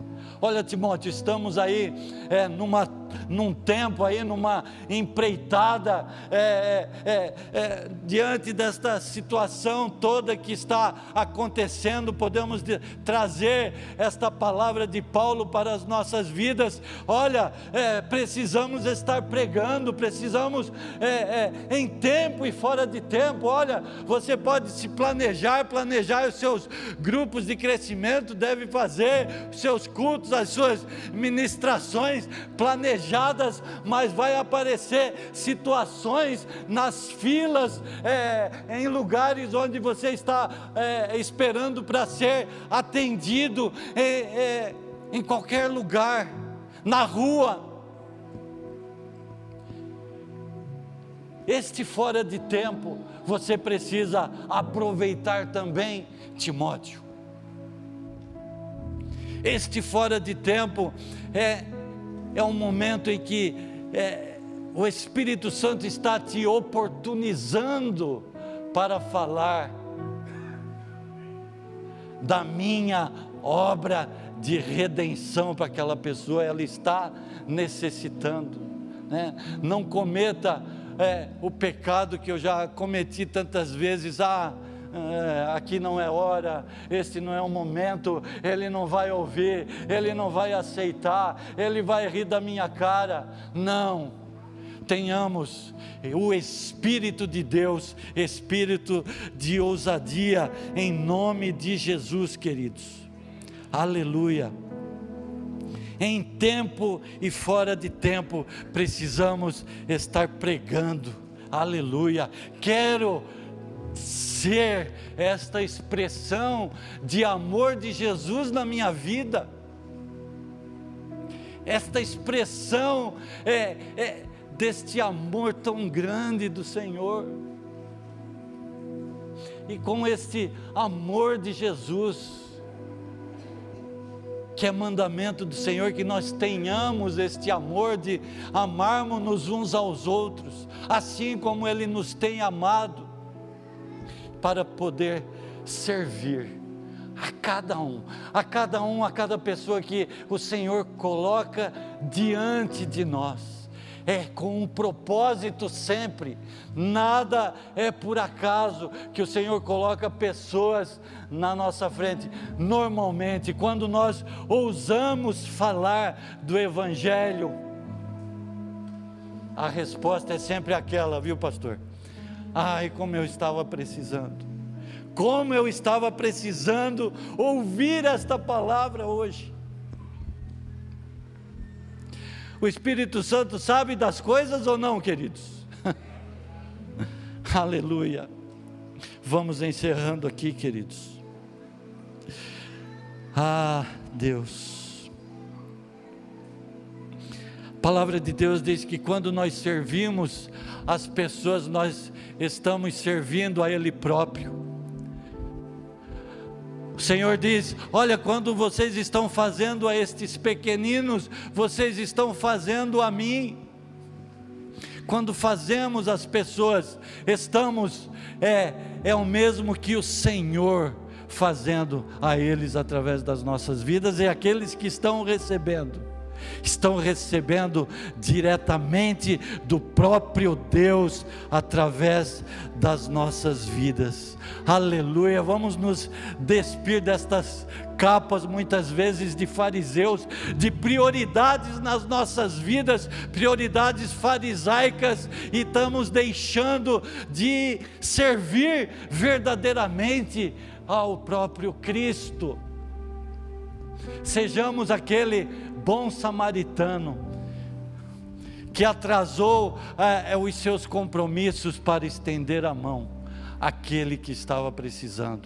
Olha, 0.46 0.62
Timóteo, 0.62 1.08
estamos 1.08 1.56
aí 1.56 1.90
é, 2.28 2.46
numa, 2.48 2.86
num 3.30 3.54
tempo 3.54 4.04
aí, 4.04 4.22
numa 4.22 4.62
empreitada, 4.90 6.06
é, 6.30 6.86
é, 7.02 7.34
é, 7.54 7.88
diante 8.04 8.52
desta 8.52 9.00
situação 9.00 9.88
toda 9.88 10.36
que 10.36 10.52
está 10.52 10.96
acontecendo, 11.14 12.12
podemos 12.12 12.62
de, 12.62 12.78
trazer 13.06 13.72
esta 13.96 14.30
palavra 14.30 14.86
de 14.86 15.00
Paulo 15.00 15.46
para 15.46 15.72
as 15.72 15.86
nossas 15.86 16.28
vidas. 16.28 16.82
Olha, 17.08 17.50
é, 17.72 18.02
precisamos 18.02 18.84
estar 18.84 19.22
pregando, 19.22 19.94
precisamos 19.94 20.70
é, 21.00 21.50
em 21.70 21.88
tempo 21.88 22.44
e 22.44 22.52
fora 22.52 22.86
de 22.86 23.00
tempo. 23.00 23.46
Olha, 23.46 23.82
você 24.04 24.36
pode 24.36 24.70
se 24.72 24.90
planejar, 24.90 25.64
planejar 25.64 26.28
os 26.28 26.34
seus 26.34 26.68
grupos 27.00 27.46
de 27.46 27.56
crescimento, 27.56 28.34
deve 28.34 28.66
fazer 28.66 29.26
os 29.50 29.58
seus 29.58 29.86
cultos 29.86 30.33
as 30.34 30.48
suas 30.48 30.86
ministrações 31.12 32.28
planejadas, 32.56 33.62
mas 33.84 34.12
vai 34.12 34.36
aparecer 34.36 35.30
situações 35.32 36.46
nas 36.68 37.10
filas, 37.10 37.80
é, 38.02 38.50
em 38.78 38.88
lugares 38.88 39.54
onde 39.54 39.78
você 39.78 40.10
está 40.10 40.72
é, 40.74 41.16
esperando 41.16 41.82
para 41.82 42.06
ser 42.06 42.48
atendido, 42.70 43.72
é, 43.94 44.02
é, 44.02 44.74
em 45.12 45.22
qualquer 45.22 45.68
lugar, 45.68 46.28
na 46.84 47.04
rua. 47.04 47.72
Este 51.46 51.84
fora 51.84 52.24
de 52.24 52.38
tempo, 52.38 52.98
você 53.24 53.56
precisa 53.58 54.30
aproveitar 54.48 55.52
também, 55.52 56.08
Timóteo 56.36 57.03
este 59.44 59.82
fora 59.82 60.18
de 60.18 60.34
tempo 60.34 60.92
é, 61.34 61.64
é 62.34 62.42
um 62.42 62.52
momento 62.52 63.10
em 63.10 63.18
que 63.18 63.54
é, 63.92 64.38
o 64.74 64.86
Espírito 64.86 65.50
Santo 65.50 65.86
está 65.86 66.18
te 66.18 66.46
oportunizando 66.46 68.24
para 68.72 68.98
falar 68.98 69.70
da 72.22 72.42
minha 72.42 73.12
obra 73.42 74.08
de 74.40 74.58
redenção 74.58 75.54
para 75.54 75.66
aquela 75.66 75.94
pessoa, 75.94 76.42
ela 76.42 76.62
está 76.62 77.12
necessitando. 77.46 78.58
Né? 79.08 79.34
Não 79.62 79.84
cometa 79.84 80.62
é, 80.98 81.28
o 81.40 81.50
pecado 81.50 82.18
que 82.18 82.32
eu 82.32 82.38
já 82.38 82.66
cometi 82.66 83.26
tantas 83.26 83.70
vezes. 83.70 84.20
Ah, 84.20 84.54
é, 84.94 85.56
aqui 85.56 85.80
não 85.80 86.00
é 86.00 86.08
hora, 86.08 86.64
este 86.88 87.20
não 87.20 87.34
é 87.34 87.40
o 87.40 87.48
momento, 87.48 88.22
ele 88.42 88.70
não 88.70 88.86
vai 88.86 89.10
ouvir, 89.10 89.66
ele 89.88 90.14
não 90.14 90.30
vai 90.30 90.52
aceitar, 90.52 91.40
ele 91.56 91.82
vai 91.82 92.08
rir 92.08 92.24
da 92.24 92.40
minha 92.40 92.68
cara. 92.68 93.28
Não, 93.52 94.12
tenhamos 94.86 95.74
o 96.14 96.32
Espírito 96.32 97.26
de 97.26 97.42
Deus, 97.42 97.96
Espírito 98.14 99.04
de 99.36 99.60
ousadia, 99.60 100.50
em 100.76 100.92
nome 100.92 101.50
de 101.50 101.76
Jesus, 101.76 102.36
queridos. 102.36 103.08
Aleluia. 103.72 104.52
Em 105.98 106.22
tempo 106.22 107.00
e 107.20 107.30
fora 107.30 107.74
de 107.74 107.88
tempo, 107.88 108.46
precisamos 108.72 109.64
estar 109.88 110.28
pregando. 110.28 111.14
Aleluia. 111.50 112.30
Quero 112.60 113.22
ser 113.94 114.92
esta 115.16 115.62
expressão 115.62 116.70
de 117.02 117.24
amor 117.24 117.76
de 117.76 117.92
Jesus 117.92 118.50
na 118.50 118.64
minha 118.64 118.92
vida, 118.92 119.48
esta 121.64 122.00
expressão 122.00 123.14
é, 123.44 123.76
é, 123.96 124.24
deste 124.56 125.00
amor 125.00 125.54
tão 125.54 125.88
grande 125.88 126.48
do 126.48 126.62
Senhor. 126.62 127.26
E 129.66 129.78
com 129.78 130.06
este 130.06 130.52
amor 130.74 131.38
de 131.38 131.52
Jesus, 131.52 132.60
que 134.54 134.66
é 134.66 134.72
mandamento 134.72 135.46
do 135.46 135.54
Senhor, 135.54 135.92
que 135.92 136.04
nós 136.04 136.32
tenhamos 136.32 137.16
este 137.16 137.50
amor 137.50 137.96
de 137.96 138.20
amarmos 138.52 139.48
uns 139.48 139.74
aos 139.74 140.06
outros, 140.06 140.68
assim 140.86 141.38
como 141.38 141.66
Ele 141.66 141.86
nos 141.86 142.12
tem 142.12 142.42
amado 142.42 143.03
para 144.44 144.62
poder 144.62 145.24
servir 145.64 146.60
a 147.16 147.32
cada 147.32 147.78
um, 147.78 148.02
a 148.30 148.44
cada 148.44 148.82
um, 148.82 149.02
a 149.02 149.10
cada 149.10 149.38
pessoa 149.38 149.80
que 149.80 150.06
o 150.28 150.38
Senhor 150.38 150.84
coloca 150.98 151.72
diante 152.02 152.84
de 152.84 153.06
nós. 153.06 153.70
É 154.06 154.24
com 154.24 154.62
um 154.62 154.68
propósito 154.68 155.66
sempre, 155.70 156.36
nada 156.76 157.54
é 157.74 157.90
por 157.90 158.18
acaso 158.18 158.90
que 159.14 159.22
o 159.22 159.26
Senhor 159.26 159.58
coloca 159.62 160.10
pessoas 160.10 161.00
na 161.30 161.56
nossa 161.56 161.88
frente. 161.88 162.30
Normalmente, 162.58 163.54
quando 163.54 163.88
nós 163.88 164.26
ousamos 164.46 165.46
falar 165.46 166.40
do 166.42 166.58
Evangelho, 166.58 167.50
a 169.56 169.70
resposta 169.70 170.34
é 170.34 170.38
sempre 170.38 170.74
aquela, 170.74 171.18
viu, 171.18 171.34
pastor? 171.34 171.78
Ai, 172.54 172.88
como 172.90 173.16
eu 173.16 173.24
estava 173.24 173.64
precisando. 173.64 174.46
Como 175.14 175.52
eu 175.52 175.66
estava 175.66 176.10
precisando 176.12 177.12
ouvir 177.36 178.04
esta 178.04 178.38
palavra 178.38 179.06
hoje. 179.06 179.52
O 182.60 182.68
Espírito 182.68 183.22
Santo 183.22 183.58
sabe 183.58 183.96
das 183.96 184.20
coisas 184.20 184.66
ou 184.66 184.78
não, 184.78 185.00
queridos? 185.00 185.66
Aleluia. 187.54 188.28
Vamos 189.22 189.60
encerrando 189.60 190.26
aqui, 190.26 190.52
queridos. 190.52 191.20
Ah, 193.36 193.84
Deus. 194.12 195.10
A 197.68 197.80
palavra 197.82 198.20
de 198.20 198.32
Deus 198.32 198.62
diz 198.62 198.84
que 198.84 198.96
quando 198.96 199.32
nós 199.32 199.54
servimos 199.54 200.48
as 200.86 201.06
pessoas, 201.06 201.66
nós 201.66 202.12
estamos 202.38 202.94
servindo 202.94 203.62
a 203.62 203.70
Ele 203.70 203.92
próprio. 203.92 204.52
O 206.96 207.00
Senhor 207.00 207.36
diz: 207.36 207.74
Olha, 207.92 208.16
quando 208.16 208.54
vocês 208.54 208.96
estão 208.96 209.28
fazendo 209.28 209.88
a 209.88 209.96
estes 209.96 210.36
pequeninos, 210.36 211.28
vocês 211.52 211.98
estão 211.98 212.32
fazendo 212.32 213.02
a 213.02 213.10
mim. 213.10 213.58
Quando 215.06 215.34
fazemos 215.34 216.08
as 216.08 216.24
pessoas, 216.24 216.98
estamos, 217.26 218.08
é, 218.40 218.72
é 219.02 219.14
o 219.14 219.24
mesmo 219.24 219.78
que 219.78 219.96
o 219.96 220.02
Senhor 220.02 220.94
fazendo 221.28 222.06
a 222.22 222.38
eles 222.38 222.76
através 222.76 223.22
das 223.22 223.42
nossas 223.42 223.82
vidas 223.82 224.20
e 224.20 224.26
aqueles 224.26 224.74
que 224.74 224.86
estão 224.86 225.24
recebendo 225.24 226.13
estão 226.62 226.96
recebendo 226.96 227.88
diretamente 228.16 229.40
do 229.64 229.78
próprio 229.80 230.56
Deus 230.56 231.24
através 231.50 232.44
das 232.76 233.08
nossas 233.08 233.64
vidas. 233.64 234.36
Aleluia. 234.66 235.42
Vamos 235.42 235.76
nos 235.76 236.10
despir 236.38 237.00
destas 237.00 237.66
capas 237.96 238.44
muitas 238.44 238.90
vezes 238.90 239.34
de 239.34 239.46
fariseus, 239.46 240.26
de 240.56 240.70
prioridades 240.70 241.80
nas 241.80 242.06
nossas 242.06 242.58
vidas, 242.58 243.08
prioridades 243.32 244.12
farisaicas, 244.12 245.28
e 245.52 245.60
estamos 245.60 246.10
deixando 246.10 247.02
de 247.30 247.80
servir 248.00 248.90
verdadeiramente 249.10 250.54
ao 250.86 251.18
próprio 251.18 251.72
Cristo. 251.72 252.58
Sejamos 254.22 254.90
aquele 254.90 255.48
bom 255.84 256.10
samaritano 256.10 257.18
que 258.72 258.84
atrasou 258.84 259.78
é, 259.96 260.36
os 260.36 260.54
seus 260.56 260.86
compromissos 260.86 261.78
para 261.78 262.04
estender 262.06 262.64
a 262.64 262.74
mão 262.74 263.08
àquele 263.60 264.16
que 264.16 264.32
estava 264.32 264.72
precisando. 264.72 265.42